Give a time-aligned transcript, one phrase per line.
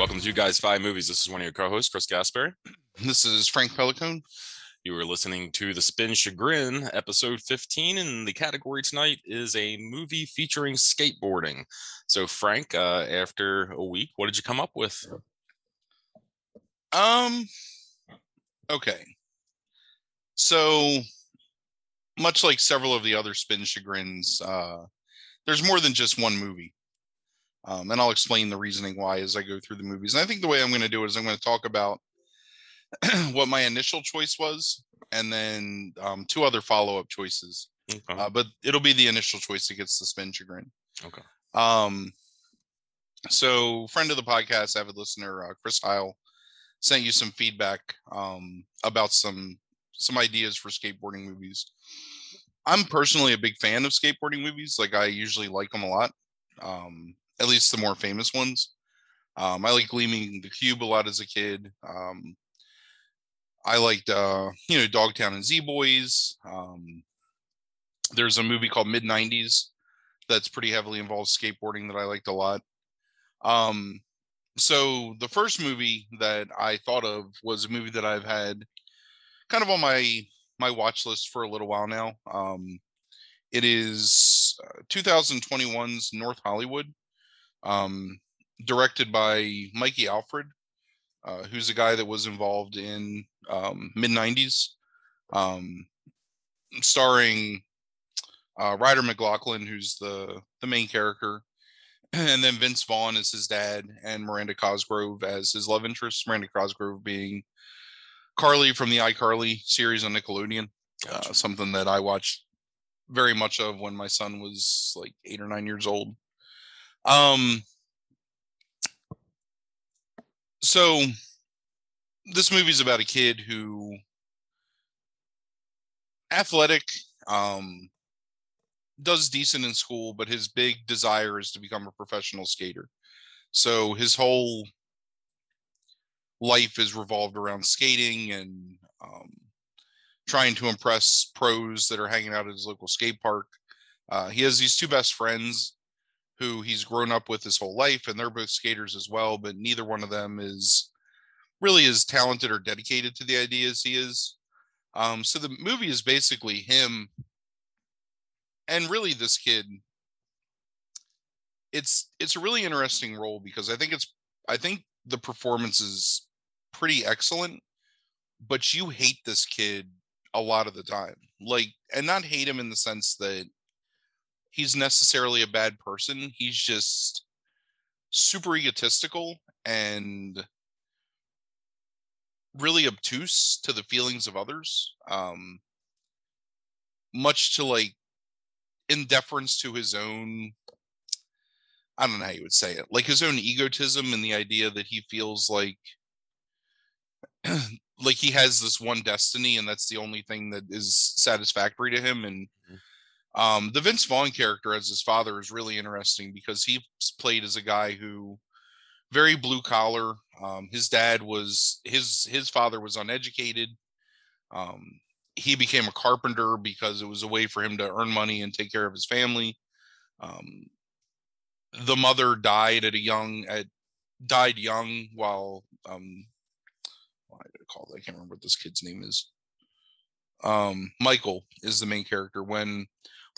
[0.00, 1.08] Welcome to You Guys Five Movies.
[1.08, 2.56] This is one of your co-hosts, Chris Gasper.
[3.04, 4.22] This is Frank Pelicone.
[4.82, 9.76] You are listening to The Spin Chagrin, episode 15, and the category tonight is a
[9.76, 11.64] movie featuring skateboarding.
[12.06, 15.04] So, Frank, uh, after a week, what did you come up with?
[16.94, 17.46] Um,
[18.70, 19.04] okay.
[20.34, 21.00] So,
[22.18, 24.86] much like several of the other Spin Chagrins, uh,
[25.44, 26.72] there's more than just one movie.
[27.64, 30.14] Um, and I'll explain the reasoning why as I go through the movies.
[30.14, 31.66] And I think the way I'm going to do it is I'm going to talk
[31.66, 32.00] about
[33.32, 37.68] what my initial choice was, and then um, two other follow up choices.
[37.92, 38.20] Okay.
[38.20, 40.70] Uh, but it'll be the initial choice that gets the spin chagrin.
[41.04, 41.22] Okay.
[41.54, 42.12] Um,
[43.28, 46.16] so friend of the podcast, avid listener, uh, Chris Heil,
[46.80, 47.80] sent you some feedback
[48.10, 49.58] um, about some
[49.92, 51.72] some ideas for skateboarding movies.
[52.66, 54.76] I'm personally a big fan of skateboarding movies.
[54.78, 56.12] Like I usually like them a lot.
[56.62, 58.74] Um, at least the more famous ones.
[59.36, 61.72] Um, I like Gleaming the Cube a lot as a kid.
[61.88, 62.36] Um,
[63.64, 66.36] I liked, uh, you know, Dogtown and Z Boys.
[66.44, 67.02] Um,
[68.12, 69.66] there's a movie called Mid 90s
[70.28, 72.62] that's pretty heavily involved skateboarding that I liked a lot.
[73.42, 74.00] Um,
[74.58, 78.64] so the first movie that I thought of was a movie that I've had
[79.48, 80.26] kind of on my
[80.58, 82.12] my watch list for a little while now.
[82.30, 82.78] Um,
[83.50, 86.92] it is uh, 2021's North Hollywood
[87.62, 88.18] um,
[88.64, 90.46] directed by Mikey Alfred,
[91.24, 94.68] uh, who's a guy that was involved in um, mid 90s,
[95.32, 95.86] um,
[96.82, 97.62] starring
[98.58, 101.42] uh, Ryder McLaughlin, who's the, the main character,
[102.12, 106.26] and then Vince Vaughn as his dad, and Miranda Cosgrove as his love interest.
[106.26, 107.42] Miranda Cosgrove being
[108.36, 110.64] Carly from the iCarly series on Nickelodeon,
[111.08, 111.30] uh, gotcha.
[111.30, 112.44] uh, something that I watched
[113.10, 116.14] very much of when my son was like eight or nine years old.
[117.04, 117.62] Um,
[120.62, 121.02] so
[122.26, 123.96] this movie is about a kid who
[126.32, 126.82] athletic,
[127.26, 127.88] um,
[129.02, 132.88] does decent in school, but his big desire is to become a professional skater.
[133.52, 134.66] So his whole
[136.40, 139.30] life is revolved around skating and um,
[140.28, 143.46] trying to impress pros that are hanging out at his local skate park.
[144.10, 145.76] Uh, he has these two best friends
[146.40, 149.56] who he's grown up with his whole life, and they're both skaters as well, but
[149.56, 150.90] neither one of them is
[151.60, 154.38] really as talented or dedicated to the idea as he is.
[154.94, 157.10] Um, so the movie is basically him
[158.66, 159.66] and really this kid.
[161.72, 164.12] It's it's a really interesting role because I think it's
[164.48, 166.26] I think the performance is
[166.72, 167.60] pretty excellent,
[168.48, 169.88] but you hate this kid
[170.34, 171.14] a lot of the time.
[171.40, 173.44] Like and not hate him in the sense that
[174.50, 176.32] he's necessarily a bad person.
[176.34, 177.24] He's just
[178.10, 180.44] super egotistical and
[182.58, 184.94] really obtuse to the feelings of others.
[185.08, 185.60] Um,
[187.14, 187.94] much to like
[188.88, 190.52] in deference to his own
[191.98, 194.70] I don't know how you would say it, like his own egotism and the idea
[194.70, 195.76] that he feels like
[198.02, 202.00] like he has this one destiny and that's the only thing that is satisfactory to
[202.00, 202.76] him and mm-hmm
[203.34, 206.80] um, the Vince Vaughn character as his father is really interesting because he
[207.18, 208.38] played as a guy who
[209.12, 210.14] very blue collar.
[210.42, 213.68] Um, his dad was his his father was uneducated.
[214.50, 215.00] Um,
[215.36, 218.52] he became a carpenter because it was a way for him to earn money and
[218.52, 219.56] take care of his family.
[220.20, 220.66] Um,
[221.84, 223.66] the mother died at a young at
[224.26, 226.24] died young while um,
[227.28, 227.98] what I call it?
[227.98, 229.30] I can't remember what this kid's name is.
[230.42, 232.86] Um, Michael is the main character when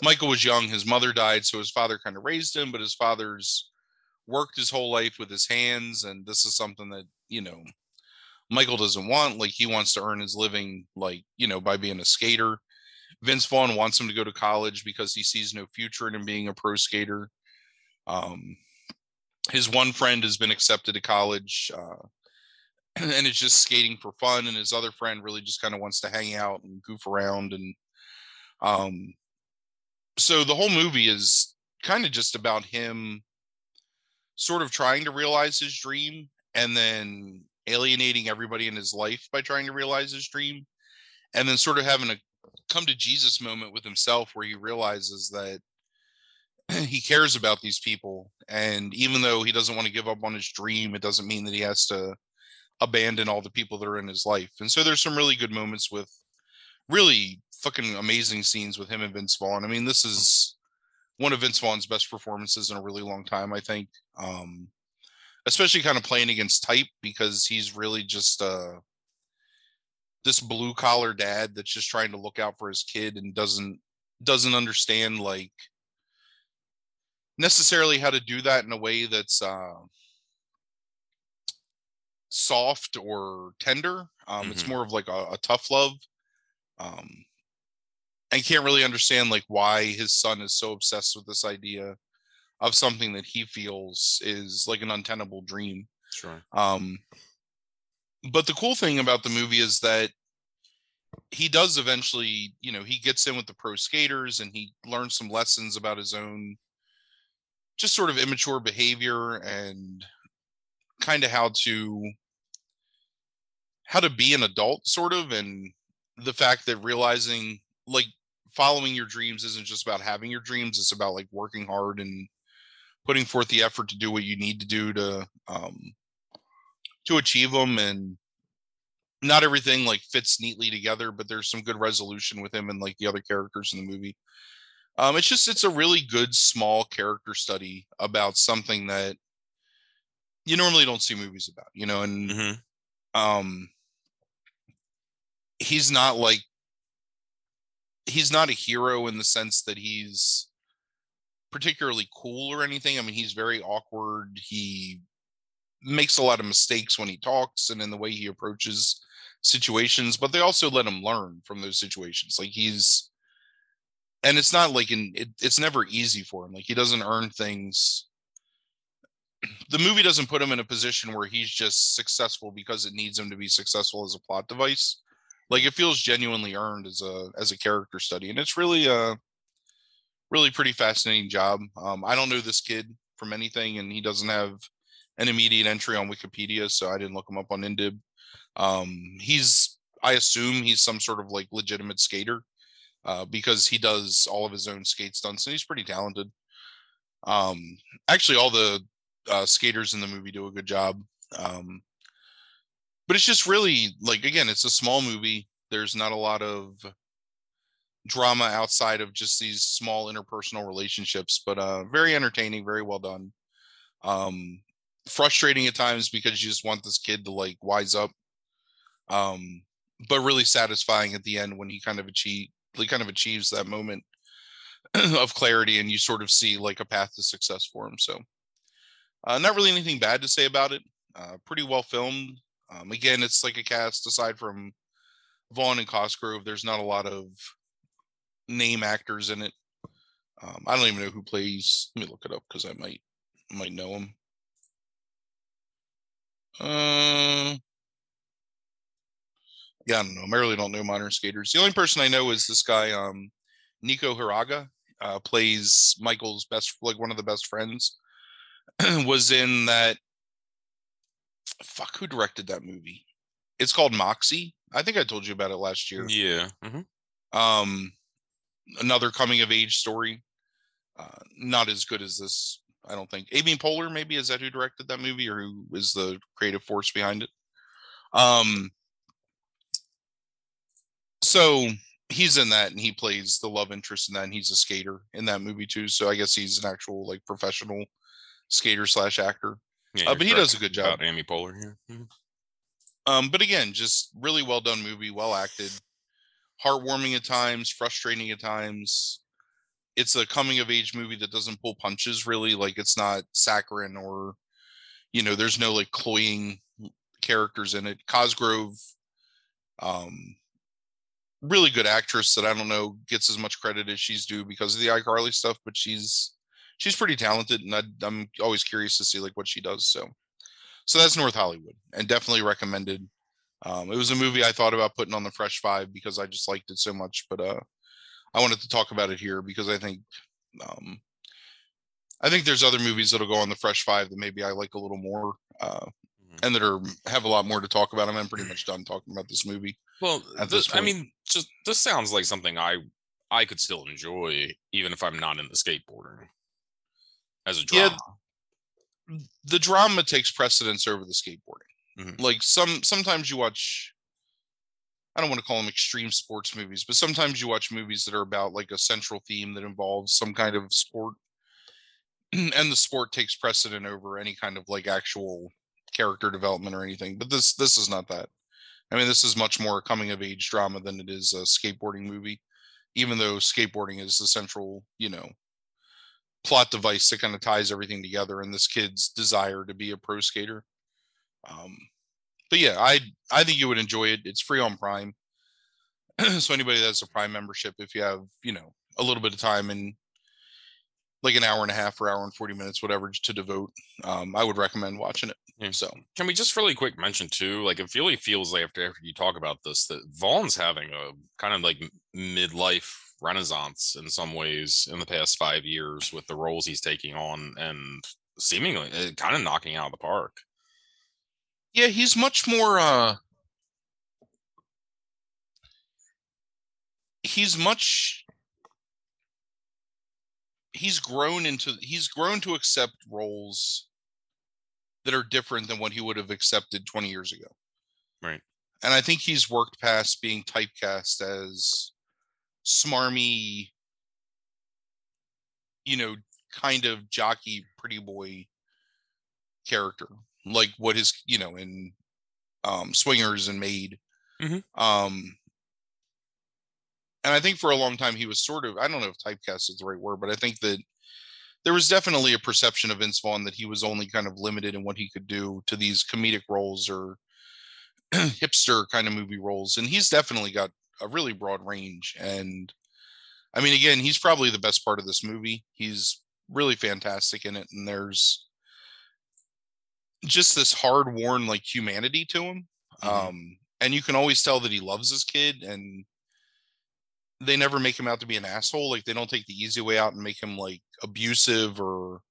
[0.03, 2.93] Michael was young, his mother died, so his father kind of raised him, but his
[2.93, 3.71] father's
[4.27, 7.63] worked his whole life with his hands, and this is something that, you know,
[8.49, 9.37] Michael doesn't want.
[9.37, 12.57] Like he wants to earn his living, like, you know, by being a skater.
[13.21, 16.25] Vince Vaughn wants him to go to college because he sees no future in him
[16.25, 17.29] being a pro skater.
[18.05, 18.57] Um,
[19.51, 22.05] his one friend has been accepted to college, uh,
[22.97, 24.47] and it's just skating for fun.
[24.47, 27.53] And his other friend really just kind of wants to hang out and goof around.
[27.53, 27.75] And
[28.61, 29.13] um,
[30.17, 33.21] so the whole movie is kind of just about him
[34.35, 39.41] sort of trying to realize his dream and then alienating everybody in his life by
[39.41, 40.65] trying to realize his dream
[41.33, 42.17] and then sort of having a
[42.69, 45.59] come to Jesus moment with himself where he realizes that
[46.87, 50.33] he cares about these people and even though he doesn't want to give up on
[50.33, 52.15] his dream it doesn't mean that he has to
[52.81, 54.51] abandon all the people that are in his life.
[54.59, 56.09] And so there's some really good moments with
[56.89, 59.63] really fucking amazing scenes with him and Vince Vaughn.
[59.63, 60.55] I mean, this is
[61.17, 63.87] one of Vince Vaughn's best performances in a really long time, I think.
[64.17, 64.67] Um,
[65.45, 68.79] especially kind of playing against type because he's really just uh
[70.23, 73.77] this blue collar dad that's just trying to look out for his kid and doesn't
[74.23, 75.51] doesn't understand like
[77.37, 79.73] necessarily how to do that in a way that's uh
[82.29, 84.69] soft or tender um it's Mhm.
[84.69, 85.91] more of like a, a tough love
[86.79, 87.25] um
[88.33, 91.95] and can't really understand like why his son is so obsessed with this idea
[92.59, 96.43] of something that he feels is like an untenable dream Sure.
[96.51, 96.99] um,
[98.31, 100.11] but the cool thing about the movie is that
[101.31, 105.15] he does eventually, you know, he gets in with the pro skaters and he learns
[105.15, 106.55] some lessons about his own
[107.77, 110.05] just sort of immature behavior and
[111.01, 112.11] kind of how to
[113.85, 115.71] how to be an adult sort of and
[116.17, 118.05] the fact that realizing like
[118.55, 122.27] following your dreams isn't just about having your dreams it's about like working hard and
[123.05, 125.93] putting forth the effort to do what you need to do to um
[127.05, 128.17] to achieve them and
[129.21, 132.97] not everything like fits neatly together but there's some good resolution with him and like
[132.97, 134.15] the other characters in the movie.
[134.97, 139.15] Um it's just it's a really good small character study about something that
[140.45, 142.51] you normally don't see movies about you know and hmm
[143.15, 143.69] um
[145.59, 146.39] he's not like
[148.05, 150.47] he's not a hero in the sense that he's
[151.51, 152.97] particularly cool or anything.
[152.97, 154.39] I mean he's very awkward.
[154.41, 155.01] He
[155.83, 159.01] makes a lot of mistakes when he talks and in the way he approaches
[159.41, 162.37] situations but they also let him learn from those situations.
[162.39, 163.09] Like he's
[164.23, 166.53] and it's not like in it, it's never easy for him.
[166.53, 168.07] Like he doesn't earn things.
[169.69, 173.19] The movie doesn't put him in a position where he's just successful because it needs
[173.19, 175.02] him to be successful as a plot device
[175.49, 179.15] like it feels genuinely earned as a as a character study and it's really a
[180.31, 181.61] really pretty fascinating job.
[181.77, 184.57] Um i don't know this kid from anything and he doesn't have
[185.17, 187.97] an immediate entry on wikipedia so i didn't look him up on indib.
[188.55, 192.41] Um he's i assume he's some sort of like legitimate skater
[193.05, 196.31] uh because he does all of his own skate stunts and he's pretty talented.
[197.25, 198.81] Um actually all the
[199.29, 201.01] uh, skaters in the movie do a good job.
[201.37, 201.81] Um,
[203.07, 205.47] but it's just really like again, it's a small movie.
[205.71, 206.75] There's not a lot of
[208.05, 213.31] drama outside of just these small interpersonal relationships, but uh, very entertaining, very well done.
[214.03, 214.59] Um,
[215.07, 218.11] frustrating at times because you just want this kid to like wise up.
[219.09, 219.63] Um,
[220.09, 223.49] but really satisfying at the end when he kind of achieve he kind of achieves
[223.49, 224.03] that moment
[224.95, 227.97] of clarity and you sort of see like a path to success for him.
[227.99, 228.19] So
[229.25, 230.81] uh, not really anything bad to say about it.
[231.15, 232.39] Uh, pretty well filmed.
[232.73, 234.71] Um, again, it's like a cast aside from
[235.51, 236.45] Vaughn and Cosgrove.
[236.45, 237.27] There's not a lot of
[238.47, 239.53] name actors in it.
[240.41, 241.91] Um, I don't even know who plays.
[241.95, 243.01] Let me look it up because I might
[243.51, 244.15] might know him.
[246.59, 247.55] Uh,
[249.85, 250.21] yeah, I don't know.
[250.21, 251.51] I really don't know modern skaters.
[251.51, 253.29] The only person I know is this guy, um,
[253.81, 254.67] Nico Hiraga,
[255.01, 257.97] uh, plays Michael's best, like one of the best friends.
[259.05, 259.97] was in that.
[261.63, 263.05] Fuck, who directed that movie?
[263.59, 264.55] It's called Moxie.
[264.73, 266.05] I think I told you about it last year.
[266.07, 266.49] Yeah.
[266.63, 266.81] hmm
[267.37, 267.93] Um,
[268.79, 270.23] another coming of age story.
[270.97, 273.27] Uh, not as good as this, I don't think.
[273.31, 276.91] Amy Poehler, maybe is that who directed that movie or who is the creative force
[276.91, 277.29] behind it?
[278.13, 278.69] Um,
[281.23, 281.67] so
[282.09, 285.01] he's in that and he plays the love interest in that and he's a skater
[285.13, 287.83] in that movie too so i guess he's an actual like professional
[288.49, 289.57] skater slash actor
[289.93, 290.95] Yeah, Uh, but he correct does a good job.
[290.95, 291.77] About Amy Poehler here.
[291.91, 292.07] Mhm.
[293.05, 295.71] um but again just really well done movie well acted
[296.63, 299.19] heartwarming at times frustrating at times.
[299.95, 302.55] It's a coming of age movie that doesn't pull punches really.
[302.55, 304.35] Like it's not saccharine or
[305.11, 306.59] you know there's no like cloying
[307.21, 307.99] characters in it.
[308.07, 308.77] Cosgrove
[309.79, 310.35] um
[311.41, 314.75] really good actress that i don't know gets as much credit as she's due because
[314.75, 316.31] of the icarly stuff but she's
[316.83, 320.05] she's pretty talented and I, i'm always curious to see like what she does so
[320.85, 323.07] so that's north hollywood and definitely recommended
[323.65, 326.25] um, it was a movie i thought about putting on the fresh five because i
[326.25, 327.59] just liked it so much but uh
[328.33, 329.99] i wanted to talk about it here because i think
[330.67, 330.99] um
[332.21, 334.73] i think there's other movies that'll go on the fresh five that maybe i like
[334.73, 335.85] a little more uh
[336.33, 336.45] Mhm.
[336.45, 338.09] and that are have a lot more to talk about.
[338.09, 339.77] I'm pretty much done talking about this movie.
[340.01, 342.77] Well, this, this I mean, just this sounds like something I
[343.29, 346.27] I could still enjoy even if I'm not into skateboarding
[347.45, 347.95] as a Yeah.
[349.45, 351.73] The drama takes precedence over the skateboarding.
[351.99, 352.21] Mhm.
[352.21, 353.93] Like some sometimes you watch
[355.15, 358.15] I don't want to call them extreme sports movies, but sometimes you watch movies that
[358.15, 361.15] are about like a central theme that involves some kind of sport.
[362.33, 365.49] and the sport takes precedent over any kind of like actual
[365.93, 367.17] character development or anything.
[367.17, 368.29] But this this is not that.
[368.91, 371.43] I mean, this is much more a coming of age drama than it is a
[371.43, 372.41] skateboarding movie,
[372.95, 375.29] even though skateboarding is the central, you know,
[376.43, 379.97] plot device that kind of ties everything together and this kid's desire to be a
[379.97, 380.63] pro skater.
[381.49, 381.77] Um,
[382.49, 382.99] but yeah, I
[383.31, 384.21] I think you would enjoy it.
[384.25, 385.13] It's free on Prime.
[386.39, 389.39] so anybody that's a Prime membership, if you have, you know, a little bit of
[389.39, 389.93] time and
[391.23, 393.71] like an hour and a half or hour and 40 minutes, whatever, to devote,
[394.03, 395.37] um, I would recommend watching it.
[395.57, 395.71] Yeah.
[395.71, 398.99] So can we just really quick mention too, like it really feels like after, after
[399.01, 401.81] you talk about this, that Vaughn's having a kind of like
[402.15, 402.93] midlife
[403.23, 407.55] renaissance in some ways in the past five years with the roles he's taking on
[407.57, 408.03] and
[408.37, 410.35] seemingly uh, kind of knocking out of the park.
[411.73, 413.15] Yeah, he's much more uh
[417.23, 418.25] he's much
[420.73, 423.87] he's grown into he's grown to accept roles
[425.05, 427.47] that are different than what he would have accepted 20 years ago.
[428.21, 428.41] Right.
[428.83, 431.92] And I think he's worked past being typecast as
[432.65, 433.69] smarmy,
[435.85, 436.15] you know,
[436.53, 438.45] kind of jockey pretty boy
[439.67, 440.07] character.
[440.45, 441.93] Like what his, you know, in
[442.63, 443.97] um swingers and made.
[444.41, 444.81] Mm-hmm.
[444.81, 445.35] Um
[447.25, 449.17] and I think for a long time he was sort of I don't know if
[449.17, 450.79] typecast is the right word, but I think that
[451.63, 454.75] there was definitely a perception of Vince Vaughn that he was only kind of limited
[454.75, 457.17] in what he could do to these comedic roles or
[458.13, 459.77] hipster kind of movie roles.
[459.77, 460.71] And he's definitely got
[461.03, 462.15] a really broad range.
[462.19, 462.73] And
[463.53, 465.63] I mean, again, he's probably the best part of this movie.
[465.73, 467.67] He's really fantastic in it.
[467.71, 468.47] And there's
[470.25, 472.67] just this hard worn like humanity to him.
[473.03, 473.27] Mm-hmm.
[473.27, 476.05] Um, and you can always tell that he loves his kid and
[477.41, 478.89] they never make him out to be an asshole.
[478.89, 482.21] Like they don't take the easy way out and make him like abusive or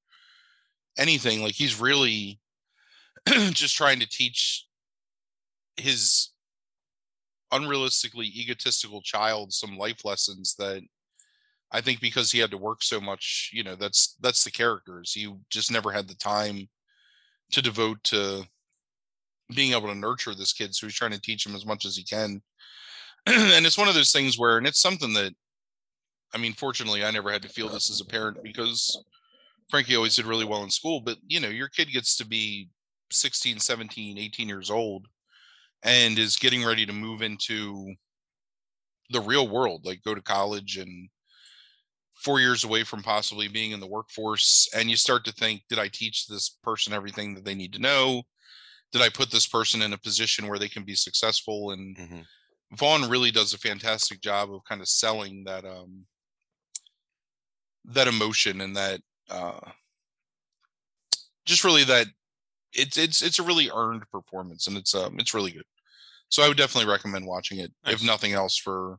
[0.99, 1.43] anything.
[1.43, 2.41] Like he's really
[3.29, 4.67] just trying to teach
[5.77, 6.32] his
[7.53, 10.83] unrealistically egotistical child some life lessons that
[11.71, 15.13] I think because he had to work so much, you know, that's that's the characters.
[15.13, 16.69] He just never had the time
[17.53, 18.45] to devote to
[19.55, 20.75] being able to nurture this kid.
[20.75, 22.43] So he's trying to teach him as much as he can
[23.27, 25.33] and it's one of those things where, and it's something that,
[26.35, 29.05] I mean, fortunately, I never had to feel this as a parent because
[29.71, 31.01] Frankie always did really well in school.
[31.01, 32.69] But, you know, your kid gets to be
[33.13, 35.07] 16, 17, 18 years old
[35.83, 37.95] and is getting ready to move into
[39.11, 41.09] the real world, like go to college and
[42.15, 44.69] four years away from possibly being in the workforce.
[44.75, 47.81] And you start to think, did I teach this person everything that they need to
[47.81, 48.23] know?
[48.93, 51.73] Did I put this person in a position where they can be successful?
[51.73, 52.21] And, mm-hmm
[52.73, 56.07] Vaughn really does a fantastic job of kind of selling that um
[57.85, 59.61] that emotion and that uh
[61.45, 62.07] just really that
[62.75, 65.65] it's it's it's a really earned performance and it's um it's really good.
[66.29, 67.95] So I would definitely recommend watching it nice.
[67.95, 68.99] if nothing else for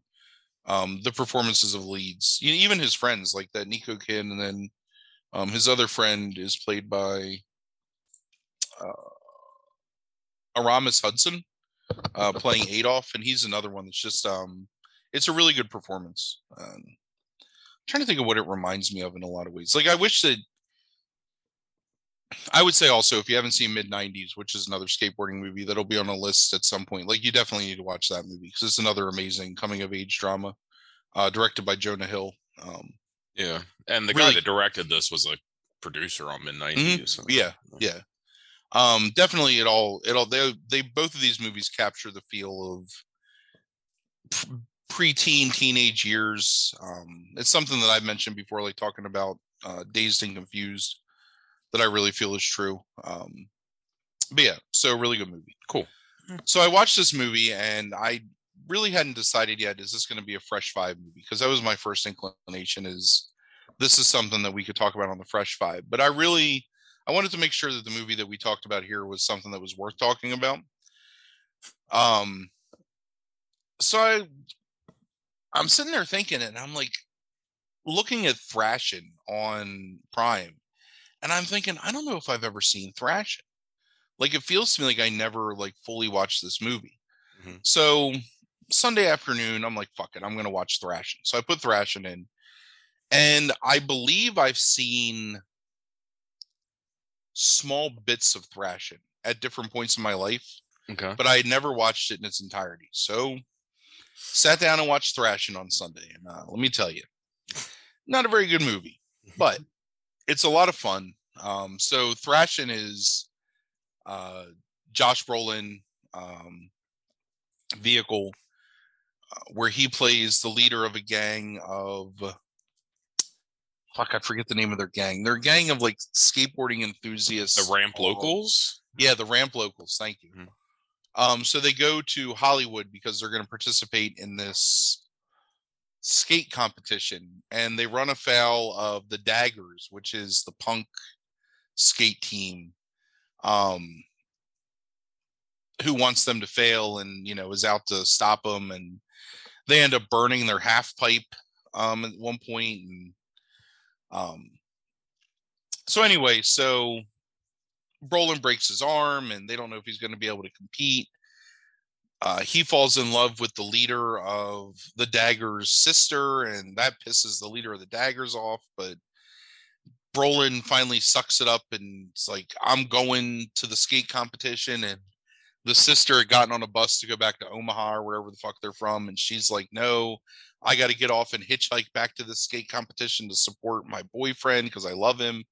[0.66, 2.40] um the performances of leads.
[2.42, 4.70] Even his friends like that Nico kid and then
[5.34, 7.38] um his other friend is played by
[8.80, 8.92] uh
[10.56, 11.44] Erasmus Hudson
[12.16, 14.68] uh, playing Adolf, and he's another one that's just um,
[15.12, 16.42] it's a really good performance.
[16.58, 16.84] Um,
[17.88, 19.76] trying to think of what it reminds me of in a lot of ways.
[19.76, 20.38] Like I wish that
[22.54, 25.66] I would say also if you haven't seen Mid '90s, which is another skateboarding movie
[25.66, 28.26] that'll be on a list at some point, like you definitely need to watch that
[28.26, 30.54] movie because it's another amazing coming of age drama,
[31.16, 32.32] uh, directed by Jonah Hill.
[32.62, 32.94] Um,
[33.36, 35.38] yeah, and the really, guy that directed this was a
[35.82, 36.76] producer on Mid '90s.
[36.76, 37.06] Mm-hmm.
[37.06, 37.24] So.
[37.28, 38.00] Yeah, yeah
[38.74, 42.74] um definitely it all it all they they both of these movies capture the feel
[42.74, 44.50] of
[44.90, 50.24] pre-teen teenage years um it's something that i've mentioned before like talking about uh dazed
[50.24, 51.00] and confused
[51.74, 53.48] that i really feel is true um
[54.32, 55.88] but yeah so really good movie cool
[56.28, 56.38] hmm.
[56.46, 58.22] so i watched this movie and i
[58.70, 61.50] really hadn't decided yet is this going to be a fresh five movie because that
[61.50, 63.30] was my first inclination is
[63.80, 66.66] this is something that we could talk about on the fresh five but i really
[67.06, 69.52] I wanted to make sure that the movie that we talked about here was something
[69.52, 70.60] that was worth talking about.
[71.92, 72.50] Um,
[73.82, 74.22] so I,
[75.54, 76.94] I'm sitting there thinking, and I'm like
[77.86, 80.56] looking at Thrashing on Prime,
[81.24, 83.46] and I'm thinking, I don't know if I've ever seen Thrashing.
[84.20, 87.00] Like it feels to me like I never like fully watched this movie.
[87.42, 87.58] Mm-hmm.
[87.64, 88.14] So
[88.70, 91.22] Sunday afternoon, I'm like, fuck it, I'm gonna watch Thrashing.
[91.24, 92.28] So I put Thrashing in,
[93.10, 95.42] and I believe I've seen
[97.34, 100.48] small bits of thrashing at different points in my life.
[100.90, 101.14] Okay.
[101.18, 102.90] But I had never watched it in its entirety.
[102.92, 103.38] So
[104.16, 106.12] sat down and watched Thrashing on Sunday.
[106.14, 107.04] And uh, let me tell you,
[108.06, 109.00] not a very good movie,
[109.38, 109.60] but
[110.28, 111.14] it's a lot of fun.
[111.42, 113.30] Um, so Thrashing is
[114.06, 114.46] uh,
[114.92, 115.82] Josh Brolin
[116.14, 116.70] um,
[117.78, 118.32] vehicle
[119.36, 122.14] uh, where he plays the leader of a gang of
[123.96, 125.24] fuck, I forget the name of their gang.
[125.24, 127.66] They're a gang of like skateboarding enthusiasts.
[127.66, 128.82] The Ramp Locals.
[128.98, 129.98] Yeah, the Ramp Locals.
[130.00, 130.32] Thank you.
[130.32, 130.48] Mhm.
[131.16, 135.03] Um, so they go to Hollywood because they're going to participate in this
[136.04, 140.86] skate competition, and they run afoul of the Daggers, which is the punk
[141.76, 142.74] skate team,
[143.44, 144.04] um,
[145.84, 149.00] who wants them to fail and you know is out to stop them, and
[149.68, 151.24] they end up burning their half pipe
[151.74, 153.14] um, at one point, and
[154.12, 154.52] um,
[155.88, 157.02] so anyway, so
[158.06, 160.52] Brolin breaks his arm and they don't know if he's going to be able to
[160.52, 161.08] compete.
[162.24, 167.38] Uh, he falls in love with the leader of the Daggers' sister, and that pisses
[167.38, 168.62] the leader of the Daggers off.
[168.78, 168.96] But
[170.16, 174.86] Brolin finally sucks it up and it's like, I'm going to the skate competition.
[174.86, 175.00] And
[175.66, 178.38] the sister had gotten on a bus to go back to Omaha or wherever the
[178.38, 179.10] fuck they're from.
[179.10, 180.18] And she's like, No,
[180.62, 184.02] I got to get off and hitchhike back to the skate competition to support my
[184.14, 185.44] boyfriend because I love him.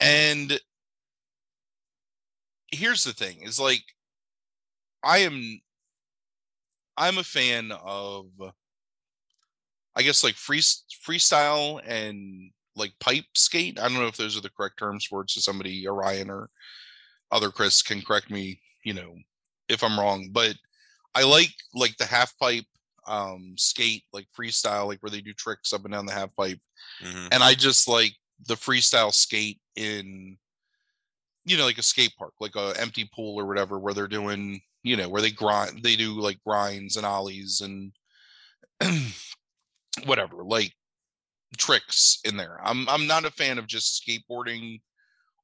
[0.00, 0.58] and
[2.70, 3.82] here's the thing is like
[5.04, 5.60] i am
[6.96, 8.26] i'm a fan of
[9.96, 14.40] i guess like free freestyle and like pipe skate i don't know if those are
[14.40, 16.48] the correct terms for it so somebody orion or
[17.30, 19.14] other chris can correct me you know
[19.68, 20.54] if i'm wrong but
[21.14, 22.64] i like like the half pipe
[23.06, 26.58] um skate like freestyle like where they do tricks up and down the half pipe
[27.02, 27.28] Mhm.
[27.32, 28.12] and I just like
[28.46, 30.38] the freestyle skate in,
[31.44, 34.60] you know, like a skate park, like a empty pool or whatever, where they're doing,
[34.82, 37.92] you know, where they grind, they do like grinds and ollies and
[40.04, 40.72] whatever, like
[41.56, 42.58] tricks in there.
[42.62, 44.80] I'm I'm not a fan of just skateboarding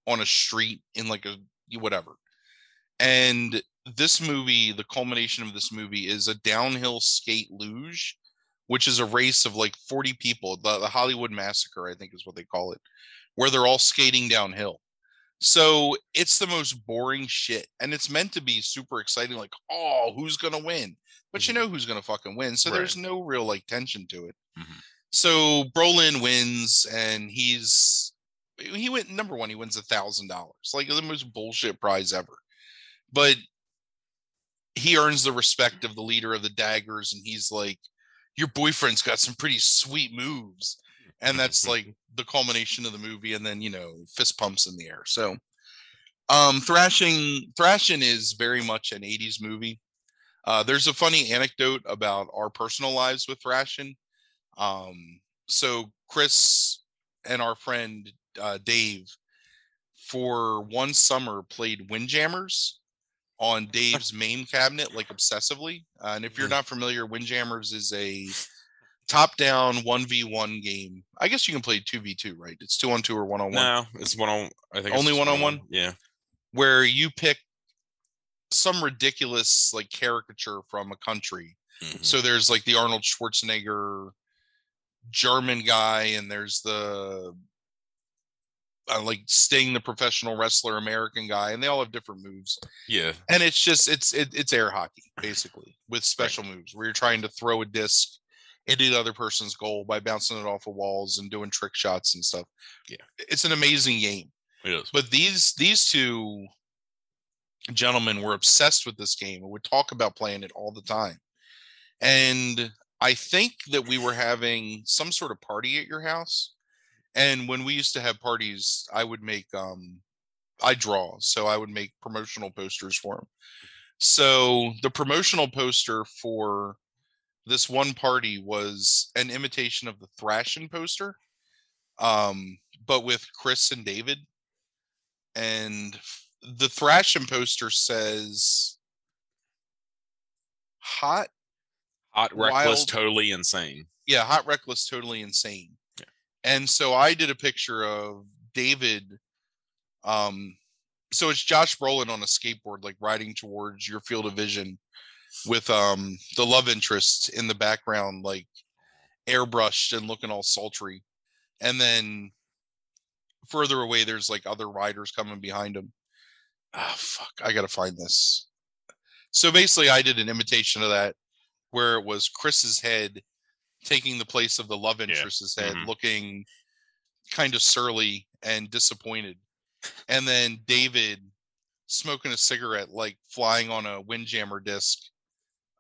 [0.06, 1.36] on a street in like a
[1.78, 2.12] whatever.
[2.98, 3.62] And
[3.96, 8.18] this movie, the culmination of this movie is a downhill skate luge
[8.70, 12.24] which is a race of like 40 people, the, the Hollywood Massacre, I think is
[12.24, 12.80] what they call it,
[13.34, 14.78] where they're all skating downhill.
[15.40, 17.66] So it's the most boring shit.
[17.80, 20.96] And it's meant to be super exciting, like, oh, who's gonna win?
[21.32, 21.56] But you Mhm.
[21.56, 22.56] know who's gonna fucking win.
[22.56, 22.78] So Right.
[22.78, 24.36] there's no real like tension to it.
[24.58, 24.82] Mhm.
[25.12, 28.12] So Brolin wins and he's
[28.58, 30.54] he went number one, he wins a thousand dollars.
[30.74, 32.36] Like the most bullshit prize ever.
[33.10, 33.38] But
[34.74, 37.78] he earns the respect of the leader of the daggers, and he's like,
[38.36, 40.78] Your boyfriend's got some pretty sweet moves.
[41.22, 44.76] And that's like the culmination of the movie, and then you know, fist pumps in
[44.76, 45.02] the air.
[45.06, 45.36] So
[46.28, 49.80] um thrashing thrashing is very much an 80s movie.
[50.46, 53.96] Uh there's a funny anecdote about our personal lives with thrashing.
[54.56, 56.82] Um so Chris
[57.26, 59.08] and our friend uh Dave
[59.96, 62.80] for one summer played Windjammers
[63.38, 65.84] on Dave's MAME cabinet like obsessively.
[66.00, 66.50] Uh, and if you're Mhm.
[66.50, 68.28] not familiar, Windjammers is a
[69.10, 71.02] top-down 1v1 game.
[71.20, 72.56] I guess you can play 2v2, right?
[72.60, 74.50] It's 2 on 2 or 1 on 1 No, it's one on.
[74.72, 75.60] I think Only one-on-one?
[75.68, 75.92] Yeah.
[76.52, 77.38] where you pick
[78.52, 81.56] some ridiculous like caricature from a country.
[81.82, 82.04] Mhm.
[82.04, 84.10] So there's like the Arnold Schwarzenegger
[85.10, 87.34] German guy, and there's the
[88.90, 92.58] uh, like Sting, the professional wrestler American guy, and they all have different moves.
[92.88, 93.12] yeah.
[93.28, 97.22] And it's just it's it, it's air hockey basically with special moves where you're trying
[97.22, 98.18] to throw a disc
[98.70, 102.14] into the other person's goal by bouncing it off of walls and doing trick shots
[102.14, 102.44] and stuff.
[102.88, 102.96] Yeah.
[103.18, 104.30] it's an amazing game.
[104.64, 104.90] It is.
[104.92, 106.46] But these these two
[107.72, 111.18] gentlemen were obsessed with this game and would talk about playing it all the time.
[112.00, 116.54] And I think that we were having some sort of party at your house.
[117.14, 119.98] And when we used to have parties, I would make um
[120.62, 123.26] I draw, so I would make promotional posters for them.
[123.98, 126.76] So the promotional poster for
[127.50, 131.16] this one party was an imitation of the Thrashing poster,
[131.98, 134.18] um, but with Chris and David.
[135.34, 135.98] And
[136.58, 138.78] the Thrashing poster says
[140.78, 141.28] hot
[142.12, 143.86] Hot, reckless, wild- totally insane.
[144.06, 145.70] yeah, hot, reckless, totally insane.
[145.98, 146.06] Yeah.
[146.44, 149.04] And so I did a picture of David.
[150.02, 150.56] Um,
[151.12, 154.78] so it's Josh Brolin on a skateboard, like riding towards your field of vision,
[155.46, 158.46] with um the love interest in the background, like
[159.26, 161.02] airbrushed and looking all sultry.
[161.60, 162.30] And then
[163.48, 165.92] further away, there's like other riders coming behind him.
[166.74, 167.32] Ah, fuck!
[167.42, 168.48] I gotta find this.
[169.32, 171.14] So basically, I did an imitation of that,
[171.70, 173.22] where it was Chris's head
[173.84, 175.86] taking the place of the love interest's head, mhm.
[175.86, 176.44] looking
[177.30, 179.36] kind of surly and disappointed.
[180.08, 181.20] And then David
[181.86, 184.98] smoking a cigarette, like flying on a windjammer disc.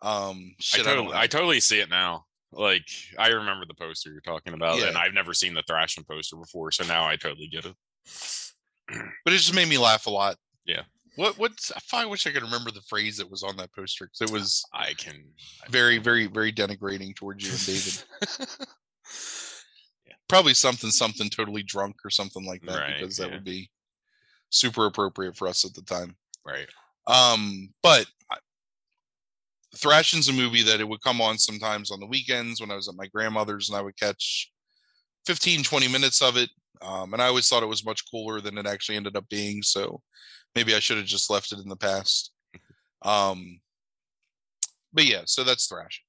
[0.02, 1.18] Um, shit, I I, totally, know.
[1.20, 2.24] I totally see it now.
[2.52, 2.86] Like
[3.18, 4.88] I remember the poster you're talking about, Yeah.
[4.88, 7.74] and I've never seen the Thrashing poster before, so now I totally get it.
[9.24, 10.36] but it just made me laugh a lot.
[10.64, 10.82] Yeah.
[11.16, 14.28] What what's I wish I could remember the phrase that was on that poster 'cause
[14.28, 15.22] it was I can.
[15.68, 18.58] very, very, very denigrating towards you and David.
[20.28, 23.34] Probably something, something totally drunk or something like that, Right, because that yeah.
[23.34, 23.70] would be
[24.50, 26.16] super appropriate for us at the time.
[26.44, 26.68] right.
[27.06, 28.38] Um, but I-
[29.76, 32.88] Thrashing's a movie that it would come on sometimes on the weekends when I was
[32.88, 34.50] at my grandmother's and I would catch
[35.26, 36.50] 15, 20 minutes of it.
[36.82, 39.62] Um, and I always thought it was much cooler than it actually ended up being.
[39.62, 40.00] So
[40.54, 42.32] maybe I should have just left it in the past.
[43.02, 43.60] Um,
[44.92, 46.04] but yeah, so that's Thrashing.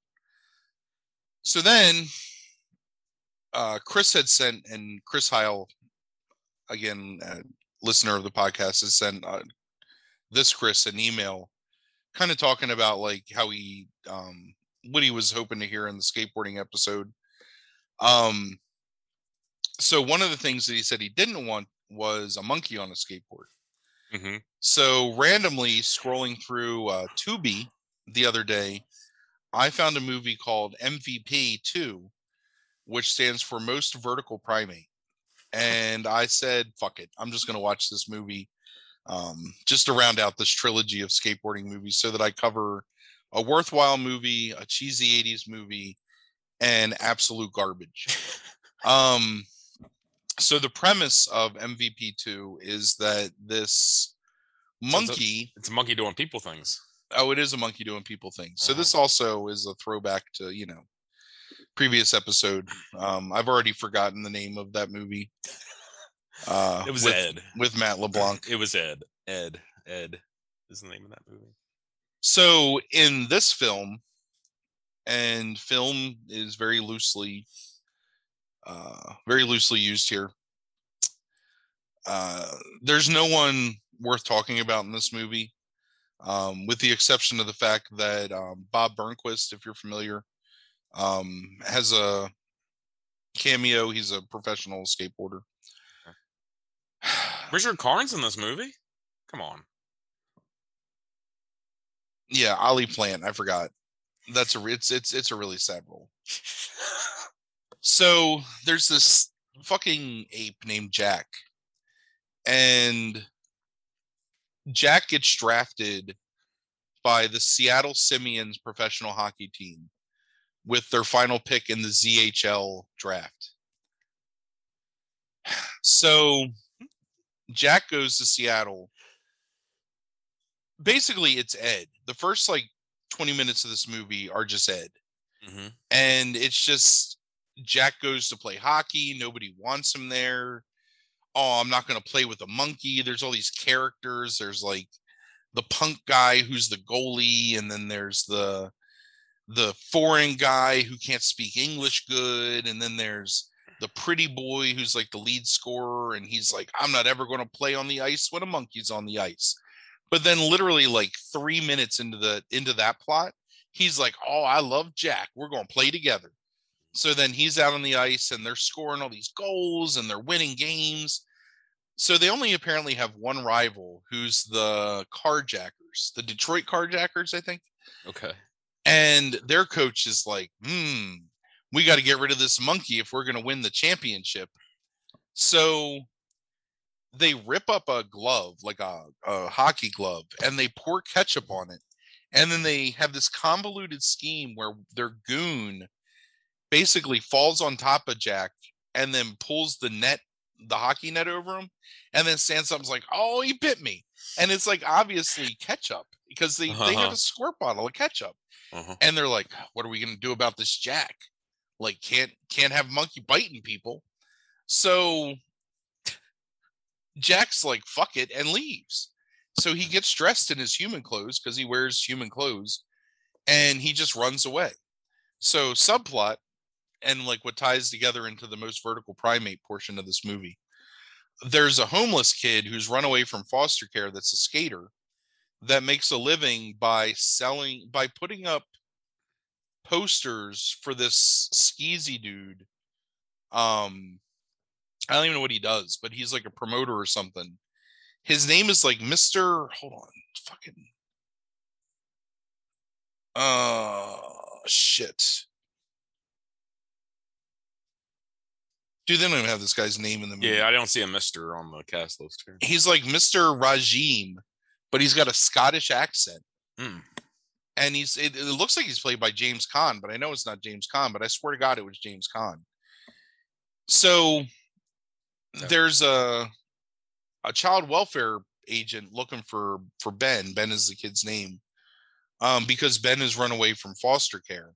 [1.42, 2.06] So then
[3.52, 5.68] uh, Chris had sent, and Chris Heil,
[6.68, 7.20] again,
[7.82, 9.40] listener of the podcast, has sent uh,
[10.30, 11.50] this Chris an email
[12.14, 14.54] kind of talking about like how he um
[14.90, 17.12] what he was hoping to hear in the skateboarding episode.
[18.00, 18.58] Um
[19.80, 22.90] so one of the things that he said he didn't want was a monkey on
[22.90, 23.48] a skateboard.
[24.12, 27.68] hmm So randomly scrolling through uh Tubi
[28.06, 28.84] the other day,
[29.52, 32.10] I found a movie called MVP 2,
[32.86, 34.88] which stands for Most Vertical Primate.
[35.52, 37.10] And I said, fuck it.
[37.18, 38.48] I'm just going to watch this movie
[39.06, 42.84] um, just to round out this trilogy of skateboarding movies so that I cover
[43.32, 45.96] a worthwhile movie, a cheesy 80s movie,
[46.60, 48.18] and absolute garbage.
[48.84, 49.44] um,
[50.38, 54.14] so the premise of MVP2 is that this
[54.80, 56.80] it's a- monkey It's a monkey doing people things.
[57.14, 58.62] Oh, it is a monkey doing people things.
[58.62, 58.80] So Uh-huh.
[58.80, 60.82] this also is a throwback to, you know,
[61.74, 62.68] previous episode.
[62.98, 65.30] Um, I've already forgotten the name of that movie.
[66.46, 67.42] Uh, It was with, Ed.
[67.56, 68.46] with Matt LeBlanc.
[68.48, 69.02] It was Ed.
[69.26, 69.60] Ed.
[69.86, 70.20] Ed
[70.70, 71.54] is the name of that movie.
[72.20, 74.00] So in this film,
[75.06, 77.46] and film is very loosely,
[78.66, 80.30] uh, very loosely used here.
[82.06, 85.52] Uh, there's no one worth talking about in this movie,
[86.20, 90.24] um, with the exception of the fact that um, Bob Burnquist, if you're familiar,
[90.94, 92.30] um, has a
[93.36, 93.90] cameo.
[93.90, 95.40] He's a professional skateboarder.
[97.52, 98.72] Richard Karn's in this movie.
[99.30, 99.62] Come on.
[102.30, 103.24] yeah, Ollie Plant.
[103.24, 103.70] I forgot.
[104.32, 106.08] That's a it's it's it's a really sad role.
[107.84, 109.32] So there's this
[109.64, 111.26] fucking ape named Jack,
[112.46, 113.26] and
[114.70, 116.16] Jack gets drafted
[117.02, 119.90] by the Seattle Simians professional hockey team
[120.64, 123.50] with their final pick in the ZHL draft.
[125.84, 126.46] So
[127.52, 128.90] Jack goes to Seattle.
[130.82, 131.86] Basically, it's Ed.
[132.06, 132.64] The first like
[133.10, 134.88] 20 minutes of this movie are just Ed
[135.44, 137.18] hmm and it's just
[137.64, 139.16] Jack goes to play hockey.
[139.18, 140.64] Nobody wants him there.
[141.34, 143.02] Oh, I'm not going to play with a monkey.
[143.02, 144.38] There's all these characters.
[144.38, 144.88] There's like
[145.54, 148.70] the punk guy who's the goalie, and then there's the
[149.48, 153.50] the foreign guy who can't speak English good, and then there's
[153.82, 157.40] the pretty boy who's like the lead scorer, and he's like, I'm not ever going
[157.40, 159.58] to play on the ice when a monkey's on the ice.
[160.08, 163.32] But then, literally, like three minutes into the into that plot,
[163.72, 165.28] he's like, "Oh, I love Jack.
[165.34, 166.30] We're going to play together."
[166.94, 170.18] So then he's out on the ice and they're scoring all these goals and they're
[170.18, 171.24] winning games.
[171.96, 177.62] So they only apparently have one rival who's the Carjackers, the Detroit Carjackers, I think.
[178.06, 178.32] Okay.
[178.84, 181.14] And their coach is like, "Hmm,
[181.72, 184.50] we got to get rid of this monkey if we're going to win the championship."
[185.34, 186.00] So
[187.16, 191.70] they rip up a glove, like a, a hockey glove, and they pour ketchup on
[191.70, 191.80] it.
[192.32, 195.88] And then they have this convoluted scheme where their goon
[196.70, 198.52] basically falls on top of Jack
[198.94, 200.20] and then pulls the net,
[200.68, 201.70] the hockey net over him,
[202.14, 204.04] and then stands up and's like, "Oh, he bit me,"
[204.38, 207.12] and it's like obviously ketchup because they they have Uh-huh.
[207.12, 208.36] a squirt bottle of ketchup,
[208.72, 208.96] Uh-huh.
[209.00, 211.16] and they're like, "What are we gonna do about this Jack?
[211.78, 214.02] Like, can't can't have monkey biting people."
[214.66, 215.36] So
[217.18, 219.10] Jack's like, "Fuck it," and leaves.
[219.60, 222.84] So he gets dressed in his human clothes because he wears human clothes,
[223.46, 224.72] and he just runs away.
[225.38, 226.36] So subplot,
[227.02, 230.58] and like what ties together into the most vertical primate portion of this movie.
[231.42, 234.88] There's a homeless kid who's run away from foster care that's a skater
[235.62, 238.64] that makes a living by selling by putting up
[239.84, 242.66] posters for this skeezy dude
[243.52, 244.18] um
[245.08, 247.58] I don't even know what he does, but he's like a promoter or something.
[248.22, 249.68] His name is like Mr.
[249.72, 250.08] Hold on.
[250.46, 250.86] Fucking
[253.34, 254.16] uh
[254.66, 255.22] shit.
[259.06, 260.48] Dude, they don't even have this guy's name in the movie.
[260.48, 262.56] Yeah, I don't see a Mister on the cast list here.
[262.60, 263.58] He's like Mr.
[263.60, 264.36] Rajim,
[264.92, 266.42] but he's got a Scottish accent.
[266.78, 267.02] Mm.
[267.76, 270.46] And he's it, it looks like he's played by James Caan, but I know it's
[270.46, 272.56] not James Caan, but I swear to God it was James Caan.
[273.88, 274.44] So
[275.54, 275.66] Yeah.
[275.68, 276.48] there's a
[277.44, 280.52] a child welfare agent looking for for Ben.
[280.52, 281.60] Ben is the kid's name.
[282.40, 284.72] Um, because Ben has run away from foster care.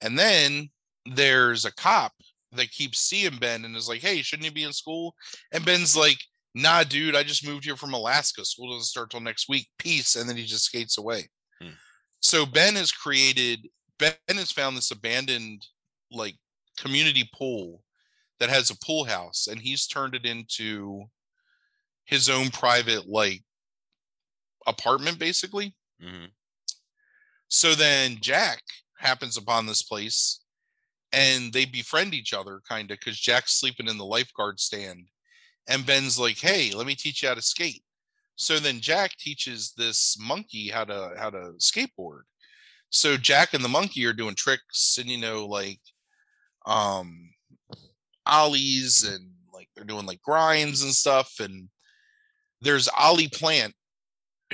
[0.00, 0.70] And then
[1.06, 2.12] there's a cop
[2.52, 5.14] that keeps seeing Ben and is like, Hey, shouldn't you be in school?
[5.52, 6.18] And Ben's like,
[6.54, 8.44] Nah, dude, I just moved here from Alaska.
[8.44, 9.68] School doesn't start till next week.
[9.78, 10.16] Peace.
[10.16, 11.28] And then he just skates away.
[12.20, 15.66] So Ben has created, Ben has found this abandoned
[16.12, 16.36] like
[16.78, 17.82] community pool
[18.38, 21.04] that has a pool house and he's turned it into
[22.04, 23.42] his own private like
[24.66, 25.74] apartment basically.
[26.00, 26.26] hmm
[27.48, 28.62] So then Jack
[28.98, 30.40] happens upon this place
[31.12, 35.08] and they befriend each other kind of because Jack's sleeping in the lifeguard stand.
[35.68, 37.82] And Ben's like, hey, let me teach you how to skate.
[38.40, 42.22] So then Jack teaches this monkey how to how to skateboard.
[42.88, 45.80] So Jack and the monkey are doing tricks and you know, like
[46.64, 47.34] um
[48.26, 51.34] ollies and like they're doing like grinds and stuff.
[51.38, 51.68] And
[52.62, 53.74] there's Ollie Plant,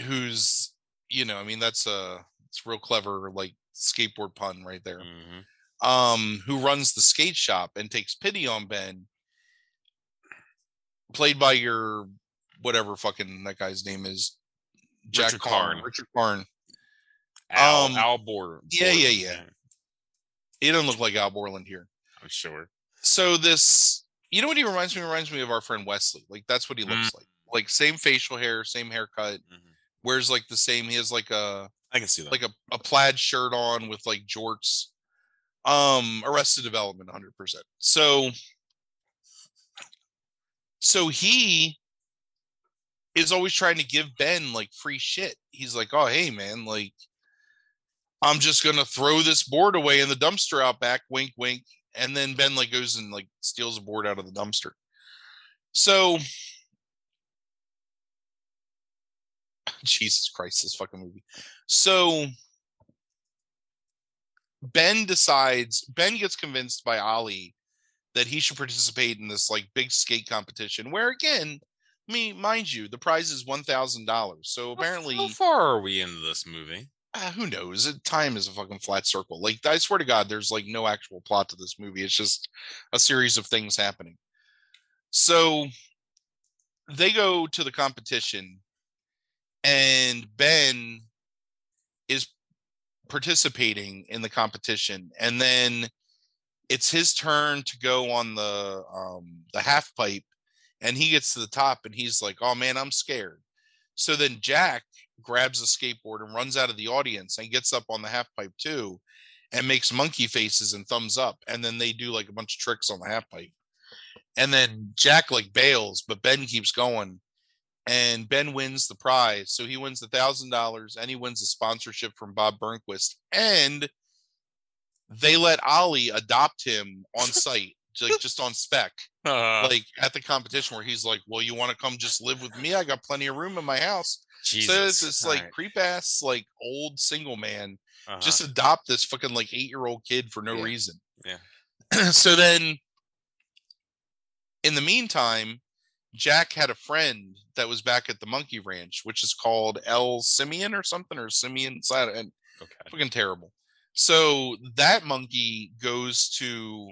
[0.00, 0.74] who's
[1.08, 5.00] you know, I mean, that's a it's real clever like skateboard pun right there.
[5.00, 9.06] hmm Um, who runs the skate shop and takes pity on Ben,
[11.12, 12.08] played by your
[12.62, 14.36] whatever fucking that guy's name is,
[15.10, 15.80] Jack Richard Karn.
[15.82, 16.44] Richard Karn.
[17.50, 18.60] Al, Um, Al Bor.
[18.70, 19.40] yeah, yeah, yeah.
[20.60, 21.86] He doesn't look like Al Borland here.
[22.22, 22.68] I'm sure.
[23.02, 25.02] So this, you know what he reminds me?
[25.02, 26.24] He reminds me of our friend Wesley.
[26.28, 27.26] Like that's what he looks like.
[27.52, 29.38] Like same facial hair, same haircut.
[29.52, 29.60] Mhm.
[30.02, 30.86] Wears like the same.
[30.86, 32.32] He has like a I can see that.
[32.32, 34.86] like a, a plaid shirt on with like jorts.
[35.64, 37.64] Um, Arrested Development, hundred percent.
[37.78, 38.30] So,
[40.78, 41.78] so he
[43.16, 45.34] is always trying to give Ben like free shit.
[45.50, 46.92] He's like, "Oh, hey man, like,
[48.22, 51.64] I'm just gonna throw this board away in the dumpster out back." Wink, wink.
[51.94, 54.72] And then Ben like goes and like steals a board out of the dumpster.
[55.72, 56.18] So,
[59.84, 61.24] Jesus Christ, this fucking movie.
[61.66, 62.26] So
[64.62, 67.54] Ben decides, Ben gets convinced by Ollie
[68.14, 71.60] that he should participate in this like big skate competition where again,
[72.08, 74.50] me mind you, the prize is one thousand dollars.
[74.50, 76.88] So apparently how far are we into this movie?
[77.16, 77.98] uh, who knows?
[78.02, 79.40] Time is a fucking flat circle.
[79.40, 82.04] Like I swear to God, there's like no actual plot to this movie.
[82.04, 82.48] It's just
[82.92, 84.18] a series of things happening.
[85.10, 85.66] So
[86.92, 88.60] they go to the competition,
[89.64, 91.00] and Ben
[92.08, 92.28] is
[93.08, 95.88] participating in the competition, and then
[96.68, 100.24] it's his turn to go on the um, the half pipe,
[100.80, 103.40] and he gets to the top, and he's like, "Oh man, I'm scared."
[103.94, 104.82] So then Jack
[105.22, 108.28] grabs a skateboard and runs out of the audience and gets up on the half
[108.36, 109.00] pipe too
[109.52, 111.38] and makes monkey faces and thumbs up.
[111.48, 113.50] And then they do like a bunch of tricks on the half pipe.
[114.36, 117.20] And then jack like bails but ben keeps going.
[117.88, 119.52] And ben wins the prize.
[119.52, 123.14] So he wins the thousand dollars and he wins a sponsorship from bob burnquist.
[123.32, 123.88] And
[125.08, 128.92] they let ollie adopt him on site like just on spec
[129.24, 132.40] Uh, like at the competition where he's like well you want to come just live
[132.42, 134.74] with me i got plenty of room in my house Jesus.
[134.74, 135.52] so it's this like Alright.
[135.52, 137.78] creep ass like old single man
[138.08, 138.20] Uh-huh.
[138.20, 140.62] just adopt this fucking like eight year old kid for no Yeah.
[140.62, 141.00] reason.
[141.24, 142.10] Yeah.
[142.12, 142.78] so then
[144.62, 145.60] in the meantime,
[146.14, 150.20] Jack had a friend that was back at the monkey ranch, which is called El
[150.22, 152.32] Simeon or something, or Simeon side and
[152.62, 152.72] okay.
[152.90, 153.52] fucking terrible.
[153.92, 156.90] So that monkey goes to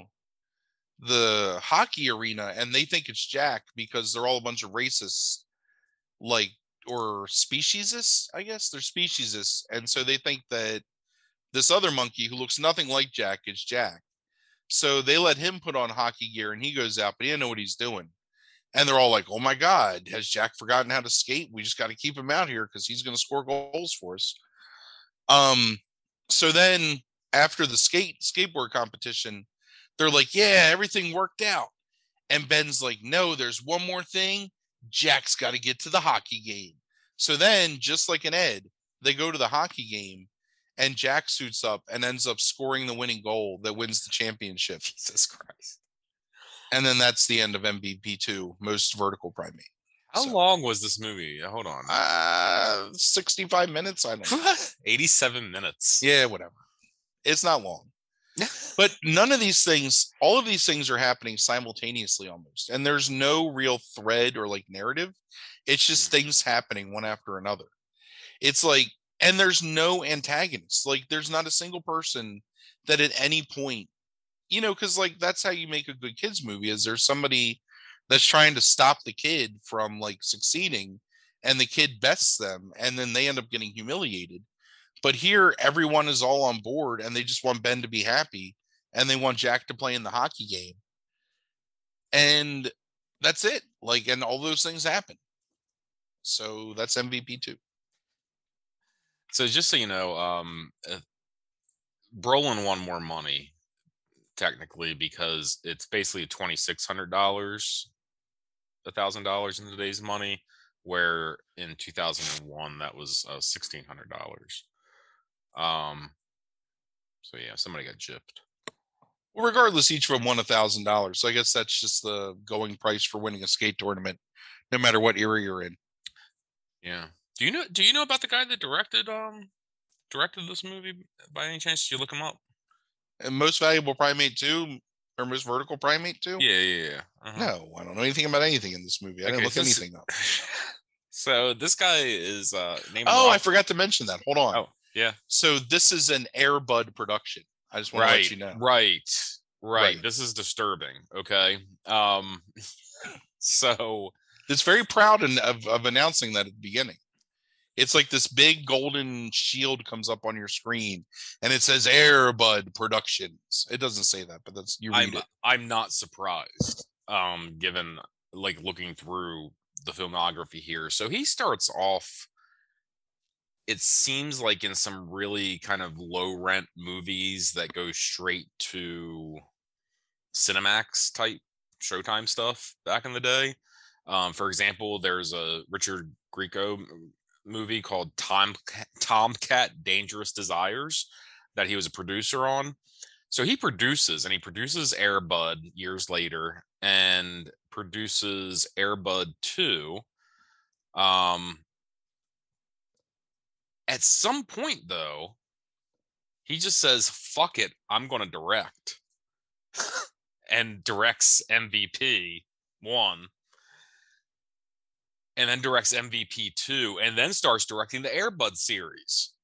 [1.06, 5.42] the hockey arena and they think it's Jack because they're all a bunch of racists,
[6.20, 6.50] like
[6.86, 10.82] or speciesists, I guess they're speciesists, and so they think that
[11.52, 14.02] this other monkey who looks nothing like Jack is Jack.
[14.68, 17.40] So they let him put on hockey gear and he goes out, but he didn't
[17.40, 18.08] know what he's doing.
[18.74, 21.48] And they're all like, "Oh my God, has Jack forgotten how to skate?
[21.52, 24.14] We just got to keep him out here because he's going to score goals for
[24.14, 24.34] us."
[25.28, 25.78] Um,
[26.28, 26.98] so then
[27.32, 29.46] after the skate skateboard competition,
[29.98, 31.68] they're like, "Yeah, everything worked out."
[32.30, 34.50] And Ben's like, "No, there's one more thing.
[34.90, 36.74] Jack's got to get to the hockey game."
[37.16, 38.64] So then, just like an Ed,
[39.02, 40.28] they go to the hockey game,
[40.78, 44.80] and Jack suits up and ends up scoring the winning goal that wins the championship.
[44.96, 45.80] Jesus Christ.
[46.72, 49.68] And then that's the end of MVP two, most vertical primate.
[50.08, 51.40] How So- long was this movie?
[51.40, 51.84] Hold on.
[51.88, 54.04] Uh, 65 minutes.
[54.04, 54.54] I don't know.
[54.86, 56.00] 87 minutes.
[56.02, 56.52] Yeah, whatever.
[57.24, 57.90] It's not long.
[58.76, 62.70] But none of these things, all of these things are happening simultaneously almost.
[62.70, 65.12] And there's no real thread or like narrative.
[65.66, 66.12] It's just mm.
[66.12, 67.66] things happening one after another.
[68.40, 68.88] It's like,
[69.20, 70.86] and there's no antagonist.
[70.86, 72.42] Like, there's not a single person
[72.86, 73.88] that at any point,
[74.48, 77.60] you know, because like that's how you make a good kids movie is there's somebody
[78.08, 81.00] that's trying to stop the kid from like succeeding
[81.42, 84.42] and the kid bests them and then they end up getting humiliated
[85.04, 88.56] but here, everyone is all on board and they just want Ben to be happy
[88.94, 90.72] and they want Jack to play in the hockey game.
[92.14, 92.72] And
[93.20, 93.64] that's it.
[93.82, 95.16] Like, and all those things happen.
[96.22, 97.56] So that's MVP too.
[99.32, 101.00] So just so you know, um, uh,
[102.18, 103.52] Brolin won more money
[104.38, 107.90] technically because it's basically twenty six hundred dollars,
[108.86, 110.40] a thousand dollars in today's money,
[110.84, 114.64] where in two thousand and one that was uh, sixteen hundred dollars.
[115.56, 116.10] Um,
[117.22, 118.40] so yeah, somebody got gypped.
[119.34, 121.20] Well, regardless, each of them won a thousand dollars.
[121.20, 124.18] So I guess that's just the going price for winning a skate tournament,
[124.70, 125.76] no matter what era you're in.
[126.82, 127.06] Yeah.
[127.38, 127.64] Do you know?
[127.72, 129.48] Do you know about the guy that directed um
[130.10, 131.88] directed this movie by any chance?
[131.88, 132.36] Did you look him up?
[133.20, 134.78] And most valuable primate too,
[135.18, 136.36] or most vertical primate too?
[136.40, 137.00] Yeah, yeah, yeah.
[137.24, 137.40] uh-huh.
[137.40, 139.24] No, I don't know anything about anything in this movie.
[139.24, 140.08] I didn't look this- anything up.
[141.16, 143.08] So this guy is uh named.
[143.10, 144.20] Oh, I forgot to mention that.
[144.26, 144.56] Hold on.
[144.56, 145.12] Oh, yeah.
[145.26, 147.42] So this is an Air Bud production.
[147.70, 148.54] I just want to right, let you know.
[148.58, 149.00] right,
[149.62, 150.02] right, Right.
[150.02, 150.96] This is disturbing.
[151.14, 151.58] Okay.
[151.86, 152.42] Um.
[153.38, 154.10] so
[154.48, 156.96] It's very proud in, of, of announcing that at the beginning.
[157.76, 161.04] It's like this big golden shield comes up on your screen
[161.42, 163.66] and it says Air Bud Productions.
[163.70, 165.24] It doesn't say that, but that's you read I'm it.
[165.42, 166.86] I'm not surprised.
[167.08, 167.98] Um, given
[168.32, 169.50] like looking through
[169.86, 172.28] the filmography here, so he starts off.
[173.66, 179.38] It seems like in some really kind of low rent movies that go straight to
[180.34, 181.38] Cinemax type
[181.80, 183.54] Showtime stuff back in the day.
[184.06, 186.84] Um, for example, there's a Richard Grieco
[187.46, 188.54] movie called Tom
[189.00, 191.08] Tomcat Dangerous Desires
[191.56, 192.74] that he was a producer on.
[193.28, 199.98] So he produces and he produces Air Bud years later and produces Air Bud 2.
[200.94, 201.58] Um
[203.88, 205.36] at some point though,
[206.42, 209.00] he just says, fuck it, I'm gonna direct.
[210.50, 212.42] and directs MVP
[212.82, 213.26] one.
[215.36, 219.34] And then directs MVP two, and then starts directing the Air Bud series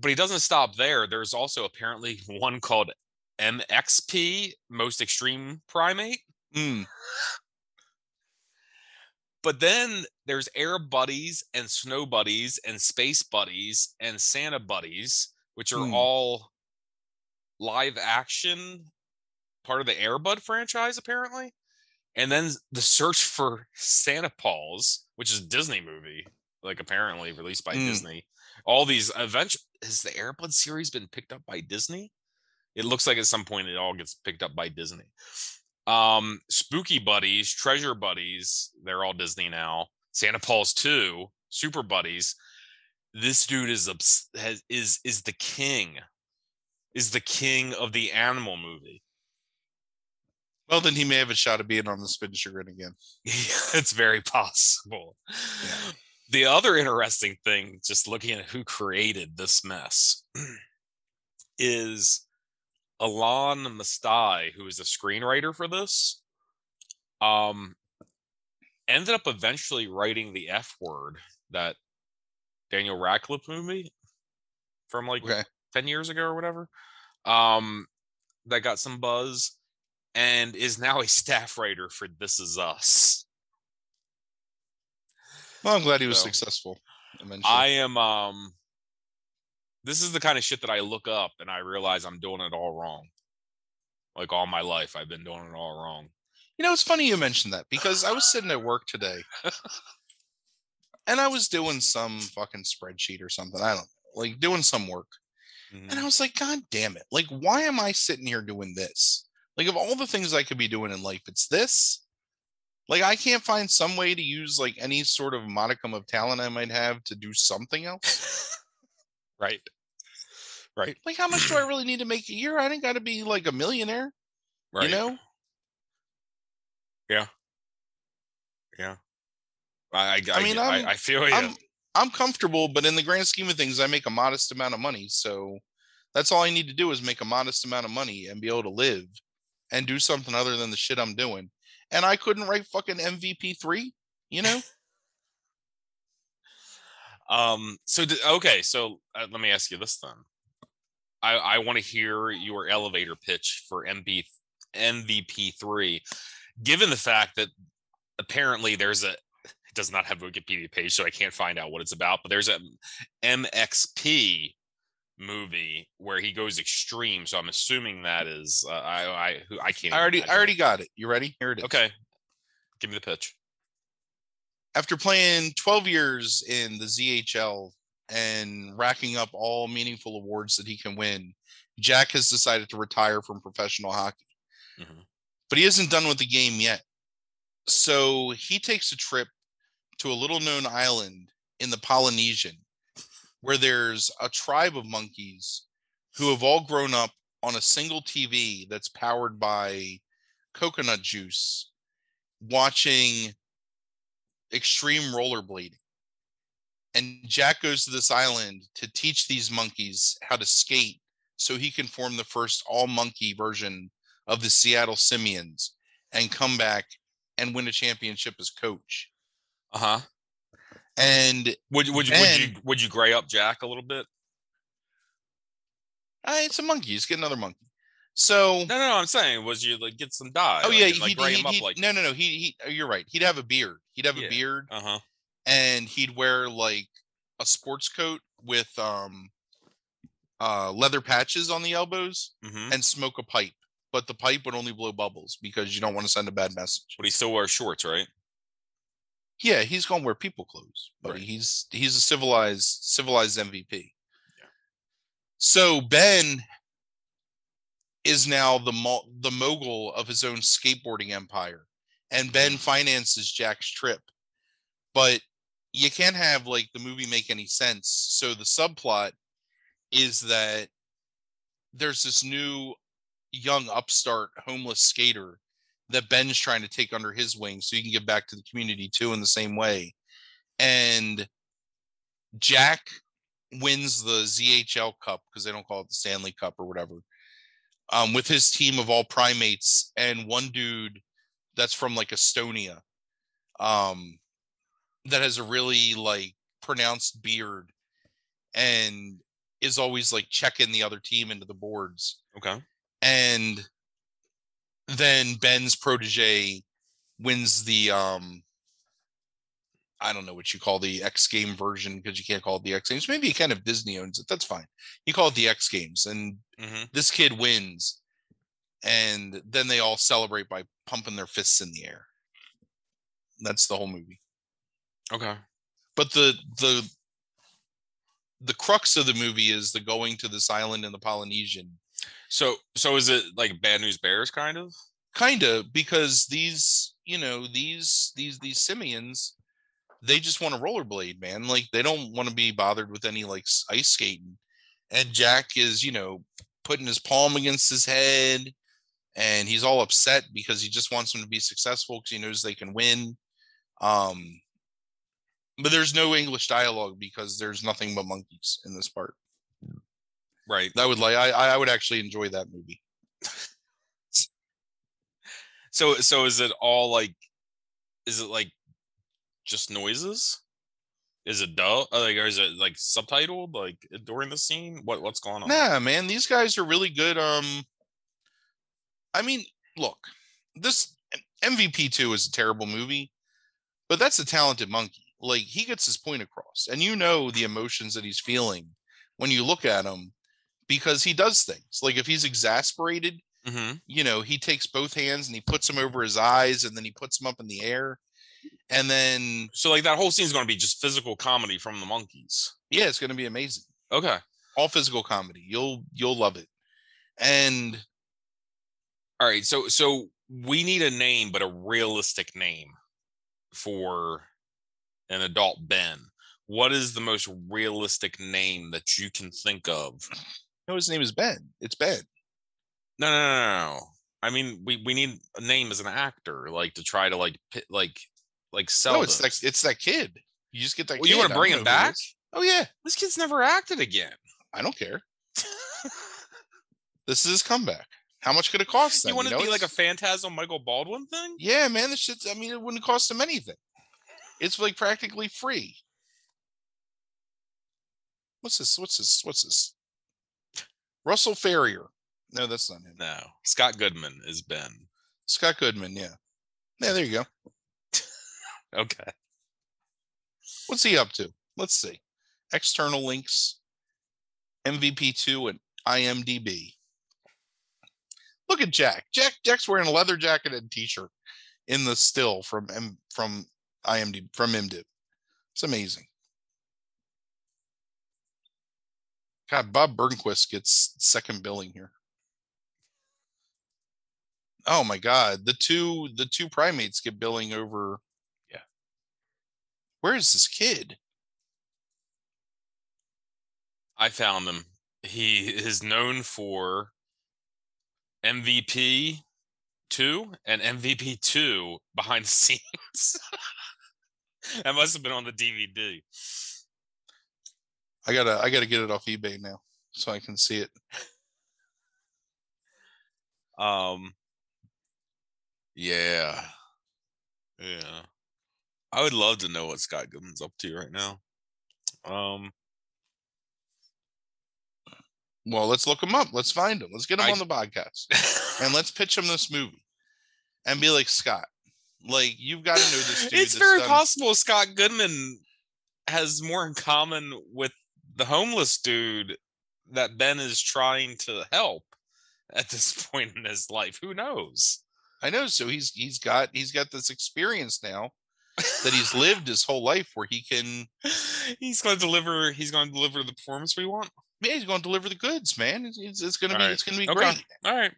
[0.00, 1.06] but he doesn't stop there.
[1.06, 2.92] There's also apparently one called
[3.38, 6.20] MXP, Most Extreme Primate.
[6.54, 6.86] Mm,
[9.42, 15.72] But then there's Air Buddies and Snow Buddies and Space Buddies and Santa Buddies, which
[15.72, 15.94] are Hmm.
[15.94, 16.52] all
[17.58, 18.92] live action,
[19.64, 21.54] part of the Air Bud franchise, apparently.
[22.16, 26.26] And then the search for Santa Paws, which is a Disney movie,
[26.62, 27.86] like apparently released by Hmm.
[27.86, 28.26] Disney.
[28.66, 32.12] All these eventually has the Airbud series been picked up by Disney?
[32.74, 35.04] It looks like at some point it all gets picked up by Disney.
[35.86, 39.86] Um, Spooky Buddies, Treasure Buddies, they're all Disney now.
[40.12, 42.36] Santa Paws 2, Super Buddies.
[43.14, 45.98] This dude is obs- has, is is the king.
[46.94, 49.02] Is the king of the animal movie.
[50.68, 52.94] well, then he may have a shot of being on the spin sugar again.
[53.24, 55.16] it's very possible.
[56.30, 60.22] The other interesting thing, just looking at who created this mess,
[61.58, 62.26] is
[63.00, 66.22] Elan Mastai, who is a screenwriter for this,
[67.20, 67.74] um,
[68.88, 71.16] ended up eventually writing the F word,
[71.50, 71.76] that
[72.70, 73.92] Daniel Radcliffe movie
[74.88, 75.42] from like Okay.
[75.72, 76.68] 10 years ago or whatever
[77.24, 77.86] um
[78.46, 79.56] that got some buzz
[80.14, 83.24] and is now a staff writer for this is us
[85.62, 86.78] Well, I'm glad he was So, successful.
[87.20, 87.42] Eventually.
[87.52, 88.52] i am um
[89.84, 92.40] this is the kind of shit that i look up and i realize i'm doing
[92.40, 93.06] it all wrong
[94.16, 96.08] like all my life i've been doing it all wrong
[96.58, 99.22] You know, it's funny you mentioned that because I was sitting at work today
[101.06, 103.62] and I was doing some fucking spreadsheet or something.
[103.62, 105.06] I don't know, like doing some work.
[105.72, 106.04] And I mm-hmm.
[106.04, 107.04] was like, God damn it.
[107.10, 109.26] Like, why am I sitting here doing this?
[109.56, 112.04] Like, of all the things I could be doing in life, it's this.
[112.88, 116.42] Like, I can't find some way to use like any sort of modicum of talent
[116.42, 118.58] I might have to do something else.
[119.40, 119.60] right
[120.76, 122.58] right Like, how much do I really need to make a year?
[122.58, 124.12] I didn't got to be like a millionaire,
[124.72, 125.16] right you know?
[127.08, 127.26] Yeah.
[128.78, 128.96] Yeah.
[129.92, 131.34] I I, I mean, I, I feel you.
[131.34, 131.54] I'm
[131.94, 134.80] I'm comfortable, but in the grand scheme of things, I make a modest amount of
[134.80, 135.06] money.
[135.08, 135.58] So
[136.14, 138.48] that's all I need to do is make a modest amount of money and be
[138.48, 139.06] able to live
[139.72, 141.50] and do something other than the shit I'm doing.
[141.90, 143.92] And I couldn't write fucking MVP three,
[144.30, 144.60] you know?
[147.30, 147.78] Um.
[147.86, 148.60] So d- okay.
[148.60, 150.12] So uh, let me ask you this then.
[151.22, 154.24] I I want to hear your elevator pitch for MB
[154.74, 156.02] MVP three,
[156.62, 157.48] given the fact that
[158.18, 159.12] apparently there's a
[159.70, 162.20] it does not have a Wikipedia page, so I can't find out what it's about.
[162.22, 162.58] But there's a
[163.22, 164.52] MXP
[165.18, 167.26] movie where he goes extreme.
[167.26, 169.94] So I'm assuming that is uh, I I who I can't.
[169.94, 170.88] I already I already got it.
[170.96, 171.36] You ready?
[171.38, 171.64] Here it is.
[171.64, 171.90] Okay.
[172.80, 173.36] Give me the pitch.
[174.74, 177.72] After playing 12 years in the ZHL
[178.08, 181.34] and racking up all meaningful awards that he can win,
[181.78, 184.26] Jack has decided to retire from professional hockey.
[184.78, 185.06] Mhm.
[185.48, 186.84] But he isn't done with the game yet.
[187.66, 189.28] So he takes a trip
[189.98, 192.64] to a little known island in the Polynesian
[193.40, 195.62] where there's a tribe of monkeys
[196.16, 197.10] who have all grown up
[197.42, 200.00] on a single TV that's powered by
[200.52, 201.70] coconut juice
[202.40, 203.34] watching
[204.52, 205.78] extreme rollerblading.
[206.94, 211.00] And Jack goes to this island to teach these monkeys how to skate
[211.36, 213.90] so he can form the first all monkey version
[214.26, 215.76] of the Seattle Simians
[216.12, 216.84] and come back
[217.38, 219.10] and win a championship as coach.
[219.72, 220.00] Uh huh.
[220.98, 224.04] And Would would you would you would you gray up Jack a little bit?
[226.26, 226.94] uh, it's a monkey.
[226.94, 227.69] Just get another monkey.
[228.20, 228.96] So No, no, no.
[228.96, 230.60] I'm saying was you like get some dye?
[230.64, 232.86] oh like, yeah, and, like him up he'd- like no no no he, he you're
[232.88, 233.06] right.
[233.08, 233.78] He'd have a beard.
[233.94, 234.26] He'd have Yeah.
[234.26, 234.98] a beard uh huh.
[235.46, 236.88] and he'd wear like
[237.40, 239.30] a sports coat with um
[240.40, 243.52] uh leather patches on the elbows hmm and smoke a pipe.
[243.92, 246.54] But the pipe would only blow bubbles because you don't want to send a bad
[246.54, 246.94] message.
[246.98, 248.06] But he still wears shorts, right?
[249.42, 251.22] Yeah, he's gonna wear people clothes, but Right.
[251.22, 253.94] he's he's a civilized civilized MVP.
[254.38, 254.46] Yeah.
[255.38, 256.44] So Ben
[258.04, 261.66] is now the mo- the mogul of his own skateboarding empire,
[262.10, 262.58] and Ben mm.
[262.58, 264.00] finances Jack's trip.
[264.94, 265.20] But
[265.72, 267.88] you can't have like the movie make any sense.
[268.10, 269.12] So the subplot
[269.92, 270.68] is that
[271.72, 272.74] there's this new
[273.32, 275.38] young upstart homeless skater
[275.90, 278.42] that Ben's trying to take under his wing so he can give back to the
[278.48, 279.94] community too in the same way.
[280.58, 281.26] And
[282.38, 282.80] Jack
[283.60, 286.94] wins the ZHL Cup because they don't call it the Stanley Cup or whatever.
[287.92, 291.00] Um, with his team of all primates and one dude
[291.56, 292.80] that's from like Estonia,
[293.58, 294.18] um,
[295.06, 297.72] that has a really like pronounced beard
[298.54, 299.20] and
[299.60, 302.60] is always like checking the other team into the boards Okay.
[303.02, 303.68] and
[304.88, 306.62] then Ben's protege
[307.20, 308.42] wins the um
[310.00, 312.62] I don't know what you call the X game version because you can't call it
[312.64, 313.08] the X Games.
[313.08, 314.26] Maybe you kind of Disney owns it.
[314.28, 314.66] That's fine.
[315.06, 318.00] You call it the X Games, and hmm this kid wins,
[318.84, 322.06] and then they all celebrate by pumping their fists in the air.
[323.40, 324.20] That's the whole movie.
[325.12, 325.36] Okay.
[325.96, 326.90] But the the
[328.40, 331.78] the crux of the movie is the going to this island in the Polynesian
[332.28, 334.74] So so is it like Bad News Bears kind of?
[335.14, 339.34] kind of because these you know these these these simians
[340.02, 343.24] they just want to rollerblade man like they don't want to be bothered with any
[343.24, 344.36] like ice skating.
[344.90, 346.22] And jack is you know
[346.64, 348.52] putting his palm against his head
[349.16, 352.42] and he's all upset because he just wants them to be successful because he knows
[352.42, 353.16] they can win.
[353.80, 354.40] Um
[355.62, 359.14] but there's no english dialogue because there's nothing but monkeys in this part.
[360.48, 360.72] Right.
[360.76, 362.80] i would like i i would actually enjoy that movie.
[365.70, 367.14] So so is it all like
[368.06, 368.50] is it like
[369.50, 370.40] just noises?
[371.26, 371.86] Is it dull?
[371.92, 374.80] uh, Like is it like subtitled like during the scene?
[374.84, 375.48] What what's going on?
[375.50, 377.18] Nah, man, these guys are really good.
[377.18, 377.44] Um,
[379.12, 379.44] I mean,
[379.76, 379.98] look,
[380.56, 380.94] this
[381.44, 383.10] MVP two is a terrible movie,
[383.88, 385.04] but that's a talented monkey.
[385.20, 388.66] Like he gets his point across, and you know the emotions that he's feeling
[389.18, 390.12] when you look at him
[390.68, 391.80] because he does things.
[391.82, 395.76] Like if he's exasperated, hmm you know, he takes both hands and he puts them
[395.78, 397.98] over his eyes, and then he puts them up in the air,
[398.70, 401.80] and then So like that whole scene is going to be just physical comedy from
[401.80, 402.54] the monkeys.
[402.70, 403.64] yeah, it's going to be amazing.
[403.92, 404.16] Okay.
[404.56, 405.44] All physical comedy.
[405.46, 406.46] You'll you'll love it.
[407.18, 407.78] And
[409.18, 409.44] All right.
[409.44, 412.68] So so we need a name, but a realistic name
[413.52, 414.22] for
[415.08, 415.98] an adult Ben.
[416.46, 420.00] What is the most realistic name that you can think of?
[420.68, 421.38] no, his name is Ben.
[421.60, 422.00] It's Ben.
[422.98, 423.80] No, no, no, no, no.
[424.22, 427.38] I mean, we we need a name as an actor, like to try to like
[427.70, 427.98] like
[428.52, 428.94] like sell.
[428.94, 430.12] No, it's that it's that kid.
[430.52, 431.00] You just get that.
[431.00, 431.94] Well, you want to bring him know who it back?
[432.32, 434.12] Oh yeah, This kid's never acted again.
[434.52, 435.02] I don't care.
[437.10, 437.88] This is his comeback.
[438.20, 439.04] How much could it cost?
[439.04, 441.34] You want to know, be like a Phantasm Michael Baldwin thing?
[441.40, 442.24] Yeah, man, this shit's.
[442.30, 443.56] I mean, it wouldn't cost him anything.
[444.40, 445.74] It's like practically free.
[448.42, 448.78] What's this?
[448.78, 449.22] What's this?
[449.24, 449.74] What's this?
[451.04, 451.86] Russell Ferrier.
[452.32, 452.94] No, that's not him.
[453.00, 454.70] No, Scott Goodman is Ben.
[455.26, 455.96] Scott Goodman.
[455.96, 456.14] Yeah.
[456.80, 457.24] Yeah, there you go.
[458.76, 459.10] Okay.
[460.66, 461.32] What's he up to?
[461.56, 462.00] Let's see.
[462.52, 463.60] External links.
[464.66, 466.72] MVP2 and IMDb.
[468.48, 469.06] Look at Jack.
[469.12, 471.10] Jack Jack's wearing a leather jacket and t-shirt
[471.68, 473.46] in the still from M from
[473.86, 474.82] IMDb from IMDb.
[475.52, 476.04] It's amazing.
[479.50, 481.90] God, Bob Burnquist gets second billing here.
[484.66, 487.98] Oh my god, the two the two primates get billing over.
[490.00, 490.96] Where is this kid?
[493.98, 494.64] I found him.
[495.02, 496.92] He is known for
[498.24, 499.18] MVP
[499.90, 502.60] two and MVP two behind the scenes.
[504.64, 506.00] that must have been on the DVD.
[508.06, 509.60] I gotta I gotta get it off eBay now
[509.92, 510.70] so I can see it.
[513.58, 514.14] Um,
[515.74, 516.42] yeah,
[517.58, 518.02] yeah.
[518.92, 521.20] I would love to know what Scott Goodman's up to right now.
[522.04, 522.50] Um,
[525.46, 526.28] Well, let's look him up.
[526.32, 526.90] Let's find him.
[526.92, 528.06] Let's get him I- on the podcast
[528.62, 529.82] and let's pitch him this movie
[530.66, 531.46] and be like Scott.
[532.06, 533.40] Like you've got to know this dude.
[533.40, 535.38] it's very done- possible Scott Goodman
[536.08, 537.72] has more in common with
[538.16, 539.36] the homeless dude
[539.92, 541.82] that Ben is trying to help
[542.52, 543.98] at this point in his life.
[544.02, 544.82] Who knows?
[545.22, 545.46] I know.
[545.46, 548.10] So he's he's got he's got this experience now
[548.56, 550.86] that he's lived his whole life where he can
[551.60, 552.52] he's going to deliver.
[552.52, 554.10] He's going to deliver the performance we want.
[554.40, 555.86] yeah he's going to deliver the goods, man.
[555.86, 556.72] It's, it's, it's gonna be Alright.
[556.72, 557.14] it's gonna be Okay.
[557.32, 557.44] great.
[557.64, 557.92] All right.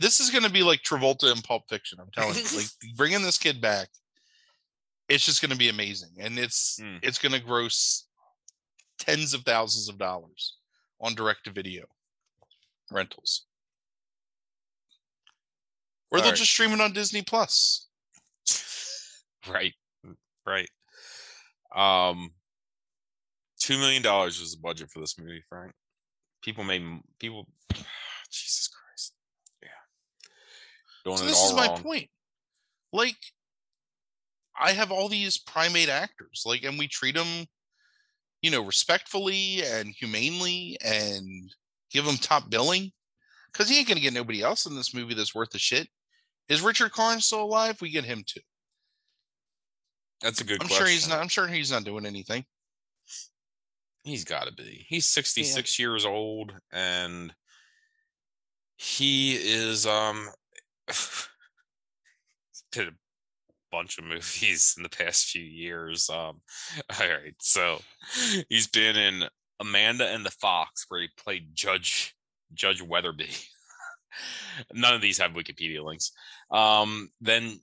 [0.00, 1.98] This is gonna be like Travolta in Pulp Fiction.
[2.00, 2.66] I'm telling you, like
[2.96, 3.88] bringing this kid back.
[5.08, 6.98] It's just gonna be amazing, and it's Mm.
[7.02, 8.04] it's gonna gross
[8.98, 10.56] tens of thousands of dollars
[11.00, 11.84] on direct to video
[12.90, 13.44] rentals.
[16.10, 16.38] Or they'll Alright.
[16.38, 17.85] just stream it on Disney Plus.
[19.48, 19.74] Right.
[20.46, 20.68] Right.
[21.74, 22.30] Um,
[23.60, 25.72] two million dollars was the budget for this movie, Frank.
[26.42, 26.82] People made
[27.18, 27.48] people.
[28.30, 29.14] Jesus Christ.
[29.62, 29.68] Yeah.
[31.04, 31.82] Doing So this is my wrong.
[31.82, 32.08] point.
[32.92, 33.16] Like,
[34.58, 37.46] I have all these primate actors, like, and we treat them,
[38.40, 41.52] you know, respectfully and humanely, and
[41.90, 42.92] give them top billing,
[43.52, 45.88] because he ain't gonna get nobody else in this movie that's worth a shit.
[46.48, 47.80] Is Richard Karn still alive?
[47.80, 48.40] We get him too.
[50.22, 50.86] That's a good I'm question.
[50.86, 51.20] sure he's not.
[51.20, 52.44] I'm sure he's not doing anything.
[54.04, 54.86] He's got to be.
[54.88, 57.34] He's 66 years old and
[58.76, 60.28] he is um
[62.72, 62.92] did a
[63.72, 66.08] bunch of movies in the past few years.
[66.08, 66.40] Um
[67.00, 67.34] all right.
[67.40, 67.80] So
[68.48, 69.24] he's been in
[69.58, 72.14] Amanda and the Fox where he played Judge
[72.54, 73.30] Judge Weatherby.
[74.72, 76.12] None of these have Wikipedia links.
[76.50, 77.60] Um then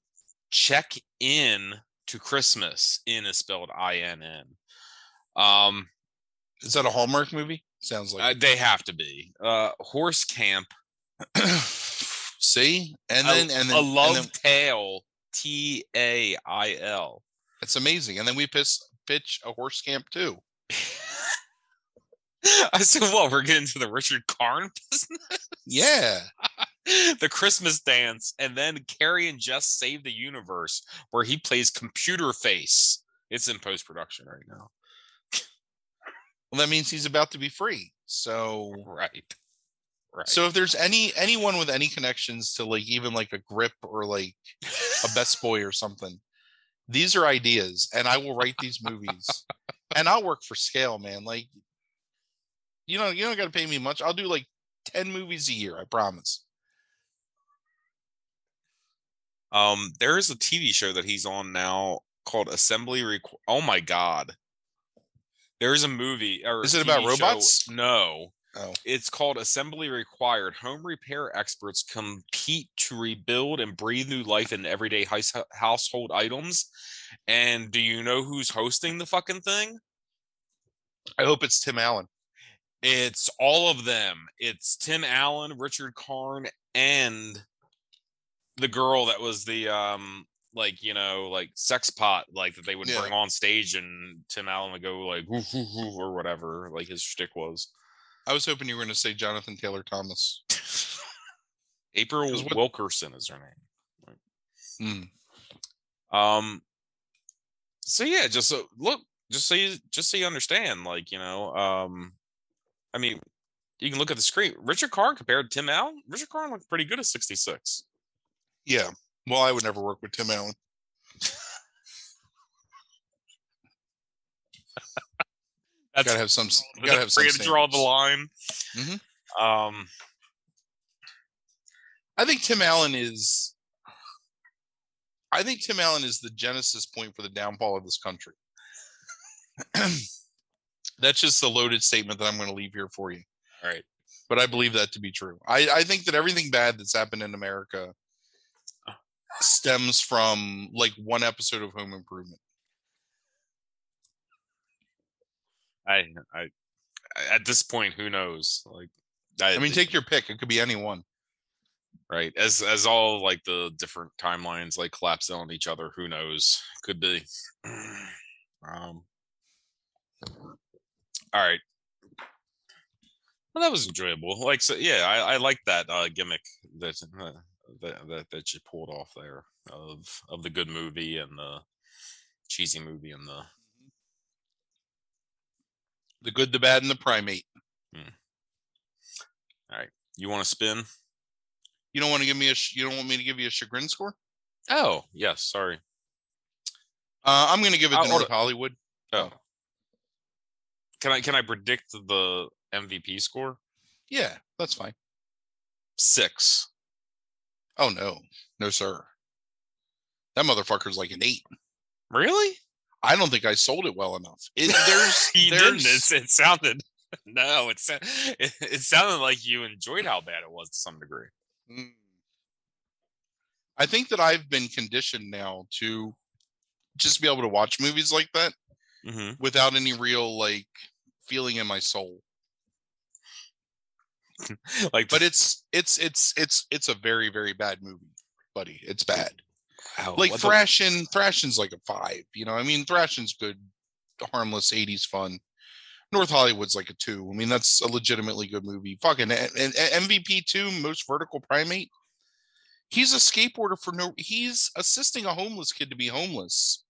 [0.52, 0.92] check
[1.22, 1.76] in
[2.08, 4.44] to Christmas in is spelled I N N.
[5.42, 5.88] Um
[6.62, 7.64] Is that a Hallmark movie?
[7.80, 8.40] Sounds uh, like.
[8.40, 9.34] they have to be.
[9.42, 10.68] Uh, Horse Camp,
[12.40, 15.02] See, and a- then and then a and love then- tale,
[15.34, 17.24] T A I L.
[17.62, 18.20] it's amazing.
[18.20, 18.78] And then we pitch
[19.08, 20.38] pitch a horse camp too.
[22.74, 26.20] I said, well, we're getting to the Richard Karn business, Yeah.
[27.20, 32.34] the Christmas dance, and then Carrie and Jess save the universe, where he plays computer
[32.34, 33.04] face.
[33.30, 34.70] It's in post production right now.
[36.52, 37.94] Well, that means he's about to be free.
[38.06, 39.24] So Right.
[40.16, 40.30] Right.
[40.30, 44.06] So if there's any anyone with any connections to like even like a grip or
[44.06, 44.36] like
[45.04, 46.20] a Best Boy or something,
[46.88, 49.28] these are ideas, and I will write these movies,
[49.96, 51.24] and I'll work for scale, man.
[51.24, 51.46] Like,
[52.86, 54.02] you know, you don't got to pay me much.
[54.04, 54.46] I'll do like
[54.86, 55.78] ten movies a year.
[55.80, 56.44] I promise.
[59.54, 63.80] Um, there is a TV show that he's on now called Assembly Requ- Oh my
[63.80, 64.32] god.
[65.60, 67.70] There's a movie or Is it about TV show- robots?
[67.70, 68.34] No.
[68.56, 68.74] Oh.
[68.86, 70.54] It's called Assembly Required.
[70.62, 76.70] Home repair experts compete to rebuild and breathe new life in everyday heis- household items.
[77.28, 79.80] And do you know who's hosting the fucking thing?
[81.18, 82.08] I hope it's Tim Allen.
[82.84, 84.28] It's all of them.
[84.38, 87.44] It's Tim Allen, Richard Karn, and
[88.58, 90.26] the girl that was the um
[90.56, 93.00] like you know like sex pot like that they would Yeah.
[93.02, 96.88] bring on stage and Tim Allen would go like woof, woof, woof, or whatever like
[96.88, 97.70] his shtick was.
[98.28, 100.44] I was hoping you were going to say Jonathan Taylor Thomas.
[101.96, 103.36] April what- Wilkerson is her
[104.82, 104.82] Mm.
[104.82, 105.10] name.
[106.12, 106.62] Um.
[107.86, 109.02] So yeah, just so look,
[109.32, 112.14] just so you just so you understand, like you know, um,
[112.94, 113.20] I mean,
[113.80, 114.54] you can look at the screen.
[114.60, 116.02] Richard Karn compared to Tim Allen.
[116.08, 117.84] Richard Karn looked pretty good at sixty six.
[118.66, 118.90] Yeah.
[119.28, 120.54] Well, I would never work with Tim Allen.
[125.96, 126.50] That's Gotta have some.
[126.84, 127.26] Gotta have some.
[127.28, 128.28] to draw the line.
[128.76, 129.00] Mhm.
[129.40, 129.88] Um.
[132.18, 133.54] I think Tim Allen is.
[135.32, 138.34] I think Tim Allen is the genesis point for the downfall of this country.
[141.00, 143.22] That's just a loaded statement that I'm going to leave here for you.
[143.64, 143.84] All right.
[144.30, 145.40] but I believe that to be true.
[145.48, 147.94] I, I think that everything bad that's happened in America
[149.42, 152.40] stems from like one episode of Home Improvement.
[155.88, 156.48] I, I,
[157.32, 158.64] at this point, who knows?
[158.66, 158.90] Like,
[159.42, 160.30] I, I mean, take your pick.
[160.30, 161.04] It could be anyone.
[162.10, 165.92] right as as all like the different timelines like collapse on each other.
[165.96, 166.62] Who knows?
[166.84, 167.24] Could be.
[168.68, 169.04] um.
[171.34, 171.60] All right.
[173.54, 174.40] Well, that was enjoyable.
[174.46, 176.42] Like, so yeah, I, I like that uh, gimmick
[176.80, 177.32] that, uh,
[177.82, 181.60] that that that you pulled off there of of the good movie and the
[182.48, 183.42] cheesy movie and the
[186.22, 187.46] The good, the bad, and the primate.
[189.72, 189.90] All right.
[190.16, 190.84] You want to spin?
[191.92, 192.56] You don't want to give me a.
[192.56, 194.16] sh- You don't want me to give you a chagrin score.
[194.70, 195.80] Oh yes, sorry.
[197.26, 198.74] Uh, I'm going to give it to North Hollywood.
[199.12, 199.32] Oh.
[201.02, 203.58] Can I can I predict the MVP score?
[204.10, 204.94] Yeah, that's fine.
[205.98, 206.70] Six.
[207.78, 208.20] Oh no,
[208.60, 209.04] no sir.
[210.36, 211.44] That motherfucker's like an eight.
[212.12, 212.56] Really?
[213.02, 214.50] I don't think I sold it well enough.
[214.56, 215.96] It, there's, you there's, didn't.
[215.96, 216.82] It's, it sounded
[217.26, 217.70] no.
[217.70, 217.80] It,
[218.40, 221.28] it it sounded like you enjoyed how bad it was to some degree.
[221.72, 221.92] Mm.
[223.78, 226.14] I think that I've been conditioned now to
[226.98, 228.54] just be able to watch movies like that
[229.06, 229.34] Mm-hmm.
[229.44, 230.66] without any real like
[231.26, 232.22] feeling in my soul.
[234.94, 238.12] Like, But it's it's it's it's it's a very very bad movie,
[238.56, 238.80] buddy.
[238.84, 239.32] It's bad.
[240.00, 242.24] wow, Like what the- Thrashing, Thrashing's like a five.
[242.36, 243.58] You know, I mean, Thrashing's good,
[244.34, 245.40] harmless '80s fun.
[246.12, 247.28] North Hollywood's like a two.
[247.32, 248.98] I mean, that's a legitimately good movie.
[249.02, 251.90] Fucking and MVP two, most vertical primate.
[252.90, 254.14] He's a skateboarder for no.
[254.18, 256.84] He's assisting a homeless kid to be homeless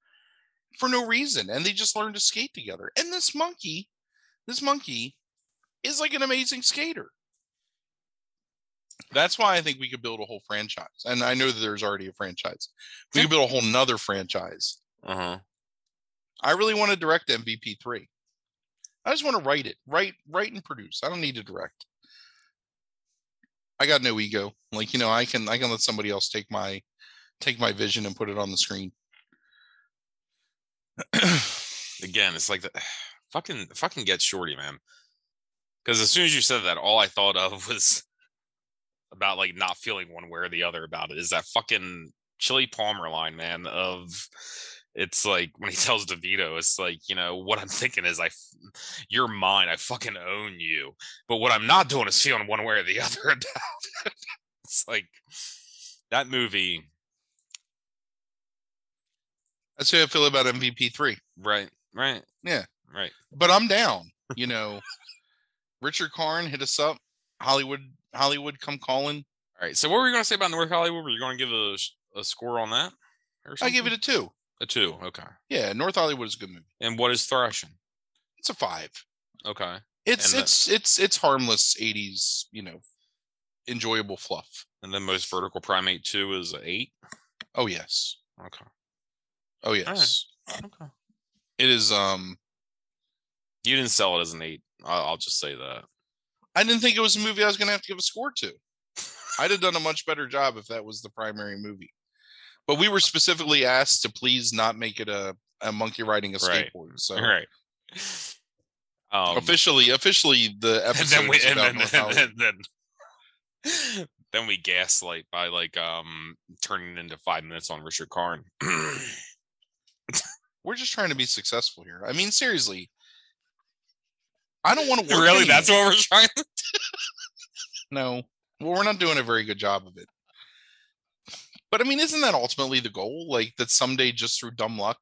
[0.77, 2.91] for no reason, and they just learn to skate together.
[2.97, 3.87] And this monkey,
[4.45, 5.15] this monkey,
[5.83, 7.11] is like an amazing skater.
[9.11, 10.87] That's why I think we could build a whole franchise.
[11.05, 12.69] And I know that there's already a franchise.
[13.13, 14.77] We could build a whole nother franchise.
[15.05, 15.39] Uh-huh.
[16.41, 18.09] I really want to direct MVP three.
[19.05, 21.01] I just want to write it, write, write and produce.
[21.03, 21.85] I don't need to direct.
[23.79, 24.53] I got no ego.
[24.71, 26.81] Like you know, I can I can let somebody else take my
[27.41, 28.91] take my vision and put it on the screen.
[32.03, 32.71] Again, it's like the
[33.31, 34.77] fucking fucking get shorty, man.
[35.83, 38.03] Because as soon as you said that, all I thought of was
[39.13, 41.17] about like not feeling one way or the other about it.
[41.17, 43.65] Is that fucking Chili Palmer line, man?
[43.67, 44.27] Of
[44.95, 48.29] it's like when he tells DeVito, it's like you know what I'm thinking is I,
[49.09, 49.69] you're mine.
[49.69, 50.95] I fucking own you.
[51.27, 53.45] But what I'm not doing is feeling one way or the other about
[54.05, 54.13] it.
[54.63, 55.07] it's like
[56.11, 56.83] that movie,
[59.77, 61.17] That's how I feel about MVP three.
[61.41, 61.69] right?
[61.93, 62.21] Right?
[62.43, 62.63] Yeah.
[62.93, 63.11] Right.
[63.35, 64.11] But I'm down.
[64.35, 64.79] You know,
[65.81, 66.97] Richard Karn hit us up.
[67.41, 67.81] Hollywood,
[68.13, 69.25] Hollywood, come calling.
[69.61, 69.77] All right.
[69.77, 71.03] So what were you going to say about North Hollywood?
[71.03, 71.75] Were you going to give a,
[72.19, 72.93] a score on that?
[73.61, 74.31] I give it a two.
[74.61, 74.95] a two.
[75.03, 75.23] Okay.
[75.49, 76.65] Yeah, North Hollywood is a good movie.
[76.81, 77.71] And what is thrashing?
[78.37, 78.89] It's a five.
[79.45, 79.77] Okay.
[80.05, 82.79] It's And the- it's it's it's harmless '80s, you know,
[83.67, 84.65] enjoyable fluff.
[84.81, 86.91] And then most vertical primate two is eight.
[87.55, 88.65] Oh yes, Okay.
[89.63, 90.25] oh yes.
[90.51, 90.85] Okay.
[91.57, 91.91] It is.
[91.91, 92.37] Um,
[93.63, 94.61] You didn't sell it as an eight.
[94.83, 95.83] I'll, I'll just say that.
[96.55, 98.01] I didn't think it was a movie I was going to have to give a
[98.01, 98.53] score to.
[99.39, 101.91] I'd have done a much better job if that was the primary movie.
[102.67, 106.37] But we were specifically asked to please not make it a, a monkey riding a
[106.37, 106.71] Right.
[106.73, 106.99] skateboard.
[106.99, 107.47] So All right.
[109.11, 114.47] Um, officially, officially, the and episode then we is and then, and then, then, then
[114.47, 118.43] we gaslight by like um turning into five minutes on Richard Karn.
[120.63, 122.03] We're just trying to be successful here.
[122.07, 122.89] I mean, seriously,
[124.63, 125.23] I don't want to work.
[125.23, 125.37] really?
[125.39, 125.55] anymore.
[125.55, 126.27] That's what we're trying.
[126.35, 126.79] to do.
[127.91, 128.21] No.
[128.59, 130.07] Well, we're not doing a very good job of it.
[131.69, 133.27] But I mean, isn't that ultimately the goal?
[133.29, 134.97] Like that someday, just through dumb luck,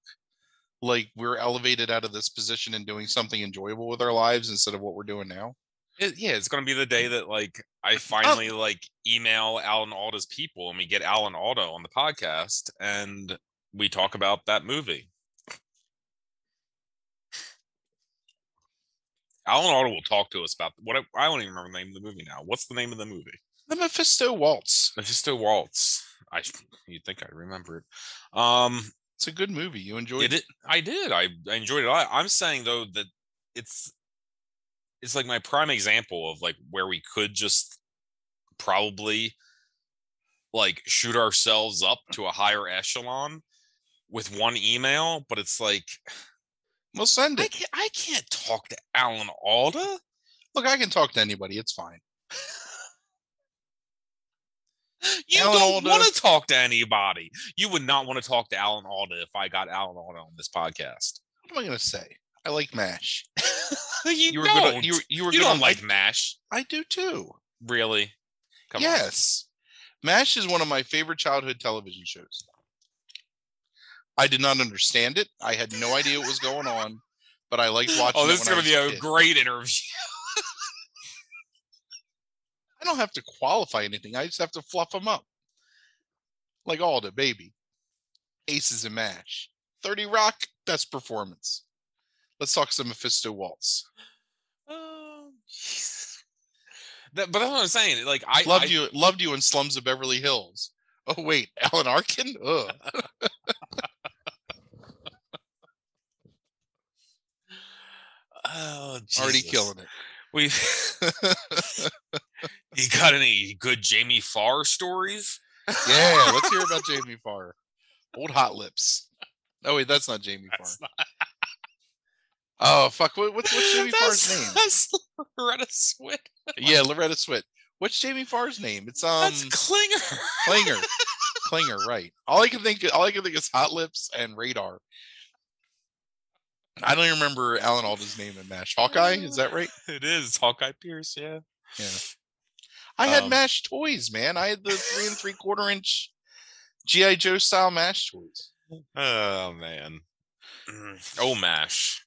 [0.82, 4.74] like we're elevated out of this position and doing something enjoyable with our lives instead
[4.74, 5.54] of what we're doing now.
[6.00, 10.26] It, yeah, it's gonna be the day that like I finally like email Alan Alda's
[10.26, 13.38] people and we get Alan Alda on the podcast and
[13.74, 15.11] we talk about that movie.
[19.48, 21.96] Alan Alda will talk to us about what I, I don't even remember the name
[21.96, 22.42] of the movie now.
[22.46, 23.40] What's the name of the movie?
[23.68, 24.94] The Mephisto Waltz.
[24.96, 26.06] Mephisto Waltz.
[26.32, 26.42] I
[26.88, 28.40] you'd think I remember it.
[28.40, 28.82] Um,
[29.18, 29.80] It's a good movie.
[29.80, 31.12] You enjoyed it, it I did.
[31.12, 31.90] I, I enjoyed it.
[31.90, 33.06] I, I'm saying though that
[33.56, 33.94] it's
[35.02, 37.80] it's like my prime example of like where we could just
[38.58, 39.36] probably
[40.54, 43.42] like shoot ourselves up to a higher echelon
[44.10, 45.86] with one email, but it's like
[46.96, 47.52] We'll send I it.
[47.52, 49.98] can't, I can't talk to Alan Alda.
[50.56, 51.58] Look, I can talk to anybody.
[51.58, 52.00] It's fine.
[55.28, 57.32] You Alan don't want to talk to anybody.
[57.58, 60.34] You would not want to talk to Alan Alda if I got Alan Alda on
[60.38, 61.22] this podcast.
[61.50, 62.06] What am I going to say?
[62.46, 63.26] I like Mash.
[64.06, 64.76] you, You were don't.
[64.78, 67.32] On, you, you were You don't on like Mash, I do too.
[67.68, 68.12] really?
[68.70, 68.90] Come on.
[68.92, 69.48] yes.
[70.04, 72.46] MASH is one of my favorite childhood television shows.
[74.18, 75.30] I did not understand it.
[75.42, 77.00] I had no idea what was going on,
[77.50, 79.00] but I liked oh, watching Oh, this is going to be a kid.
[79.00, 79.66] great interview.
[82.82, 84.16] I don't have to qualify anything.
[84.16, 85.24] I just have to fluff them up.
[86.66, 87.54] Like all the baby.
[88.48, 89.50] Aces and MASH.
[89.84, 90.36] 30 Rock,
[90.66, 91.64] best performance.
[92.40, 93.88] Let's talk some Mephisto Waltz.
[94.68, 96.24] Oh, Jesus.
[97.14, 98.06] That, but that's what I'm saying.
[98.06, 100.72] Like I loved I- you loved you in Slums of Beverly Hills.
[101.08, 102.36] Oh wait, Alan Arkin?
[102.44, 102.72] Ugh.
[108.54, 109.88] Oh, Already killing it.
[110.34, 110.44] We.
[112.76, 115.40] you got any good Jamie Farr stories?
[115.68, 117.56] Yeah, let's hear about Jamie Farr.
[118.16, 119.10] Old Hot Lips.
[119.66, 120.68] Oh wait, that's not Jamie Farr.
[120.82, 120.90] Not-
[122.64, 124.50] Oh fuck, what, what's what's Jamie Farr's name?
[124.54, 124.88] That's
[125.36, 126.18] Loretta Swit.
[126.60, 127.42] Yeah, Loretta Swit.
[127.80, 128.86] What's Jamie Farr's name?
[128.88, 129.96] It's um That's Klinger.
[130.46, 130.82] Klinger.
[131.48, 132.14] Klinger, right.
[132.28, 134.78] All I can think all I can think is Hot Lips and Radar.
[136.84, 138.76] I don't even remember Alan Alda's name in MASH.
[138.78, 139.70] Hawkeye, is that right?
[139.88, 141.16] It is Hawkeye Pierce.
[141.18, 141.40] Yeah.
[141.80, 141.88] Yeah.
[142.98, 144.38] I had Um, MASH toys, man.
[144.38, 146.12] I had the three and three quarter inch
[146.86, 148.52] GI Joe style MASH toys.
[148.96, 150.00] Oh man.
[150.70, 151.18] Mm.
[151.20, 152.06] Oh mash.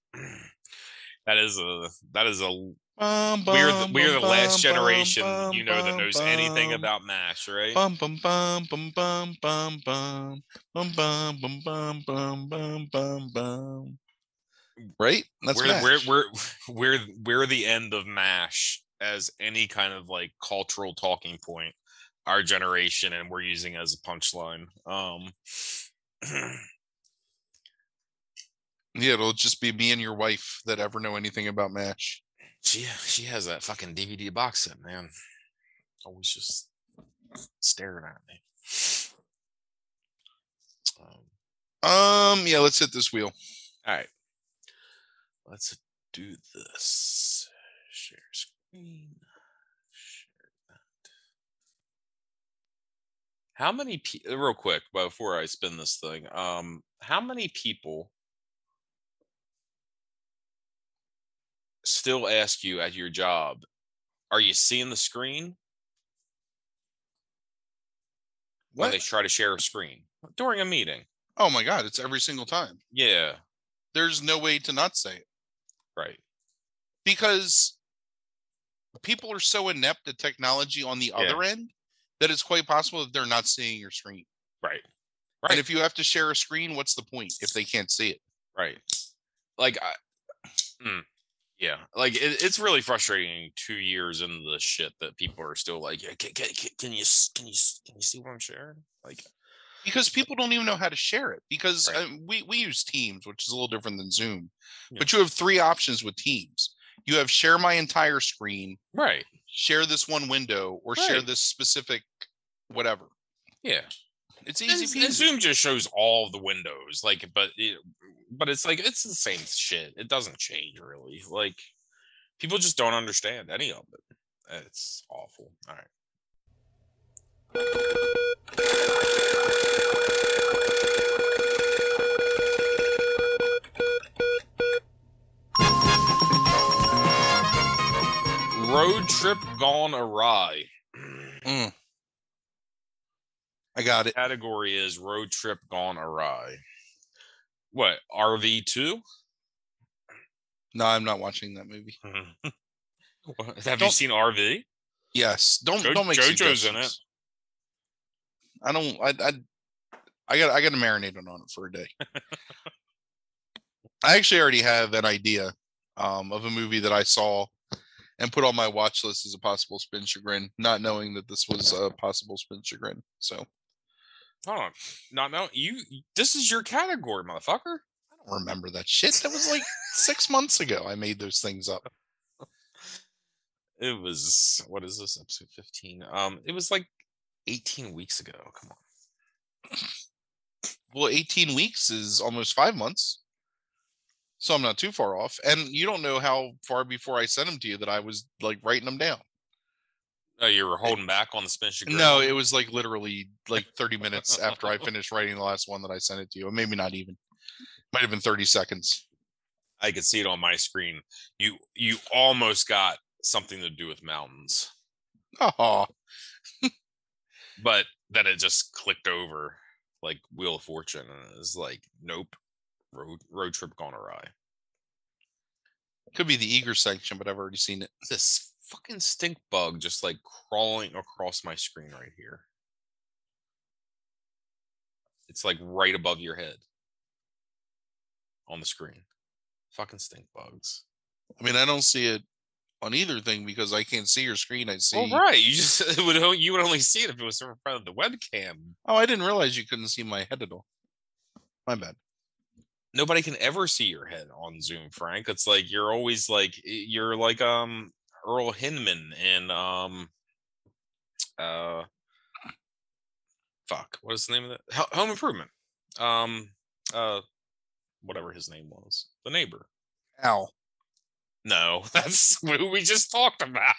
[1.26, 5.24] That is a that is a Bum, we're the, we're the bum, last bum, generation
[5.24, 7.74] bum, you know that bum, knows anything about mash, right?
[7.74, 13.98] Bum bum bum bum bum bum bum bum bum bum bum bum bum bum bum.
[14.98, 15.24] Right?
[15.42, 16.24] That's we're, we're we're
[16.68, 21.74] we're we're the end of mash as any kind of like cultural talking point
[22.26, 25.28] our generation and we're using it as a punchline um
[28.96, 32.22] Yeah, it'll just be me and your wife that ever know anything about MASH.
[32.62, 35.08] she she has that fucking dvd box set man
[36.06, 36.68] always just
[37.60, 38.40] staring at me
[41.84, 43.32] um, Um, yeah, let's hit this wheel.
[43.86, 44.06] all right
[45.48, 45.76] let's
[46.12, 47.48] do this
[47.90, 49.16] share screen
[49.92, 51.10] share that
[53.54, 58.10] how many people, real quick before i spin this thing um how many people
[61.84, 63.58] still ask you at your job
[64.30, 65.56] are you seeing the screen
[68.72, 68.92] when What?
[68.92, 70.04] they try to share a screen
[70.36, 71.04] during a meeting
[71.36, 72.78] Oh my god, it's every single time.
[72.92, 73.32] yeah
[73.92, 75.26] There's no way to not say it.
[75.96, 76.18] Right
[77.04, 77.78] because
[79.02, 81.22] people are so inept at technology on the Yeah.
[81.24, 81.70] other end
[82.20, 84.24] that it's quite possible that they're not seeing your screen.
[84.62, 84.80] right
[85.42, 85.50] Right.
[85.50, 88.08] And if you have to share a screen, what's the point if they can't see
[88.10, 88.20] it?
[88.56, 88.78] right
[89.58, 89.92] like i
[90.82, 91.02] mm,
[91.58, 95.80] yeah like it, it's really frustrating two years into the shit that people are still
[95.80, 98.76] like yeah can, can, can, can you can you can you see what i'm sharing
[99.04, 99.24] like
[99.84, 101.42] Because people don't even know how to share it.
[101.50, 102.06] Because Right.
[102.10, 104.50] uh, we we use Teams, which is a little different than Zoom.
[104.90, 104.98] Yeah.
[104.98, 106.74] But you have three options with Teams.
[107.06, 112.02] You have share my entire screen, right share this one window, or share this specific
[112.68, 113.04] whatever.
[113.62, 113.82] yeah
[114.46, 115.12] It's easy and peasy.
[115.12, 117.78] zoom just shows all the windows like but it,
[118.30, 121.56] but it's like it's the same shit it doesn't change really like
[122.40, 124.16] people just don't understand any of it
[124.66, 125.84] it's awful all right
[138.68, 140.64] road trip gone awry
[141.46, 141.72] Mm.
[143.76, 144.14] I got it.
[144.14, 146.54] Category is road trip gone awry.
[147.72, 149.00] What RV two?
[150.74, 151.96] No, I'm not watching that movie.
[152.04, 152.52] Have
[153.66, 154.62] you Don't- seen RV?
[155.12, 156.36] Yes, don't Jo- don't make JoJo's in
[156.74, 157.03] suggestions.
[158.64, 158.98] I don't.
[159.02, 159.32] I I
[160.28, 161.86] I got I got to marinate on it for a day.
[164.02, 165.52] I actually already have an idea
[165.96, 167.46] um, of a movie that I saw
[168.18, 171.46] and put on my watch list as a possible spin chagrin, not knowing that this
[171.48, 173.02] was a possible spin chagrin.
[173.18, 173.44] So
[174.46, 174.70] Hold on,
[175.12, 175.48] not no.
[175.52, 175.80] You.
[176.16, 177.78] This is your category, motherfucker.
[178.12, 179.14] I don't remember that shit.
[179.22, 179.62] That was like
[179.94, 180.84] six months ago.
[180.86, 181.90] I made those things up.
[183.80, 186.04] It was what is this episode fifteen?
[186.10, 186.86] Um, it was like
[187.46, 188.32] eighteen weeks ago.
[188.60, 189.78] Come on.
[190.94, 193.22] Well, 18 weeks is almost five months.
[194.38, 195.38] So I'm not too far off.
[195.44, 198.26] And you don't know how far before I sent them to you that I was
[198.40, 199.18] like writing them down.
[200.40, 201.96] Oh, you were holding back on the spin chagrin.
[201.96, 205.82] No, it was like literally like 30 minutes after I finished writing the last one
[205.82, 206.48] that I sent it to you.
[206.48, 207.16] Or maybe not even.
[207.92, 209.08] Might have been 30 seconds.
[209.80, 211.00] I could see it on my screen.
[211.38, 214.70] You you almost got something to do with mountains,
[215.40, 215.86] Oh,
[217.64, 219.56] but then it just clicked over
[220.02, 222.36] like Wheel of Fortune, and it was like, nope,
[222.92, 224.22] road road trip gone awry.
[226.14, 227.90] could be the eager section, but I've already seen it.
[228.08, 232.40] This fucking stink bug just like crawling across my screen right here.
[235.28, 236.56] It's like right above your head
[238.46, 239.02] on the screen.
[239.70, 240.84] Fucking stink bugs.
[241.40, 242.22] I mean, I don't see it
[242.84, 244.68] on either thing because I can't see your screen.
[244.68, 244.98] I see.
[244.98, 245.40] Well, right.
[245.40, 247.92] You just would you would only see it if it was in front of the
[247.92, 248.56] webcam.
[248.86, 250.66] Oh, I didn't realize you couldn't see my head at all.
[251.66, 251.96] My bad.
[252.92, 255.28] Nobody can ever see your head on Zoom, Frank.
[255.28, 257.90] It's like you're always like you're like um
[258.26, 260.08] Earl Hindman and um
[261.38, 261.82] uh
[263.68, 265.50] fuck what is the name of that Home Improvement
[265.98, 266.48] um
[266.92, 267.20] uh
[268.02, 269.66] whatever his name was the neighbor
[270.22, 270.48] Ow.
[271.44, 273.74] No that's who we just talked about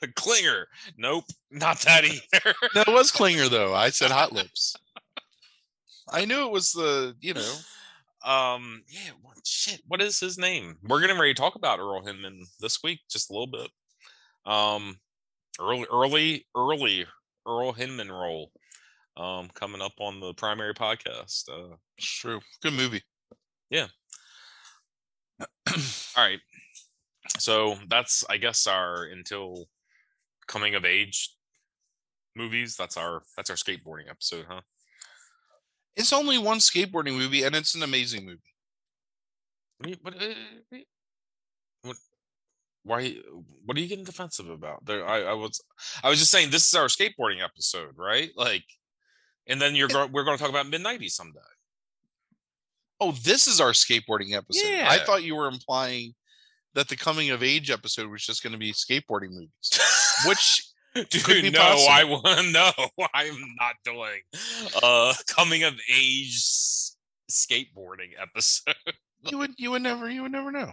[0.00, 0.66] the Klinger
[0.96, 3.74] nope not that either No, it was Klinger though.
[3.74, 4.74] I said Hot Lips.
[6.10, 7.54] I knew it was the, you know,
[8.24, 9.80] Um, yeah, what, shit.
[9.86, 10.76] What is his name?
[10.82, 13.70] We're getting ready to talk about Earl Hindman this week, just a little bit.
[14.44, 14.98] Um,
[15.60, 17.06] early, early, early
[17.46, 18.50] Earl Hindman role.
[19.16, 21.48] Um, coming up on the primary podcast.
[21.48, 22.40] Uh, it's true.
[22.62, 23.02] Good movie.
[23.68, 23.88] Yeah.
[25.68, 26.40] All right.
[27.38, 29.66] So that's, I guess, our until
[30.46, 31.34] coming of age
[32.36, 32.76] movies.
[32.76, 34.60] That's our that's our skateboarding episode, huh?
[35.96, 38.40] It's only one skateboarding movie, and it's an amazing movie.
[39.78, 40.78] What, what, uh,
[41.82, 41.96] what,
[42.84, 43.14] why?
[43.64, 44.84] What are you getting defensive about?
[44.86, 45.60] There, I, I was,
[46.02, 48.30] I was just saying this is our skateboarding episode, right?
[48.36, 48.64] Like,
[49.46, 51.40] and then you're going, we're going to talk about mid '90s someday.
[53.00, 54.82] Oh, this is our skateboarding episode.
[54.84, 56.14] I thought you were implying
[56.74, 59.80] that the coming of age episode was just going to be skateboarding movies,
[60.26, 60.62] which
[60.94, 62.22] Dude, no, I possible.
[62.22, 62.70] want no,
[63.14, 64.20] I'm not doing
[64.82, 66.38] uh coming of age
[67.30, 68.74] skateboarding episode.
[69.20, 70.70] you would you would never you would never know.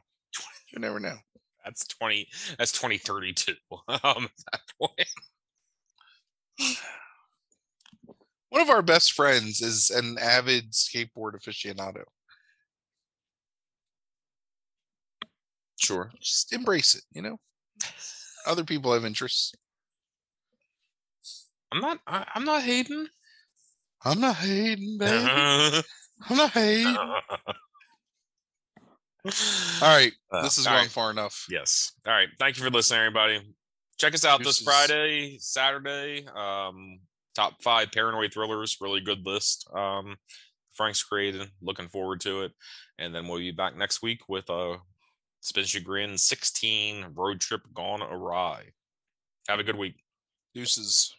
[0.68, 1.16] You would never know.
[1.64, 3.54] That's 20 that's 2032.
[3.88, 5.10] Um at that point.
[8.50, 12.04] One of our best friends is an avid skateboard aficionado.
[15.78, 16.12] Sure.
[16.20, 17.40] Just embrace it, you know.
[18.46, 19.54] Other people have interests.
[21.72, 23.08] I'm not I, I'm not hating.
[24.04, 25.28] I'm not hating, baby.
[25.30, 25.82] Uh,
[26.30, 26.98] I'm not hating.
[29.82, 30.88] All right, this is going right.
[30.90, 31.46] far enough.
[31.50, 31.92] Yes.
[32.08, 32.30] All right.
[32.40, 33.42] Thank you for listening, everybody.
[33.98, 34.64] Check us out this Deuces.
[34.64, 36.26] Friday, Saturday.
[36.34, 37.00] Um,
[37.36, 38.78] top five paranoid thrillers.
[38.82, 39.70] Really good list.
[39.74, 40.18] Um,
[40.74, 41.50] Frank's created.
[41.62, 42.52] Looking forward to it.
[42.98, 44.78] And then we'll be back next week with a
[45.42, 48.64] Spin Chagrin 16 road trip gone awry.
[49.48, 49.96] Have a good week.
[50.54, 51.16] Deuces.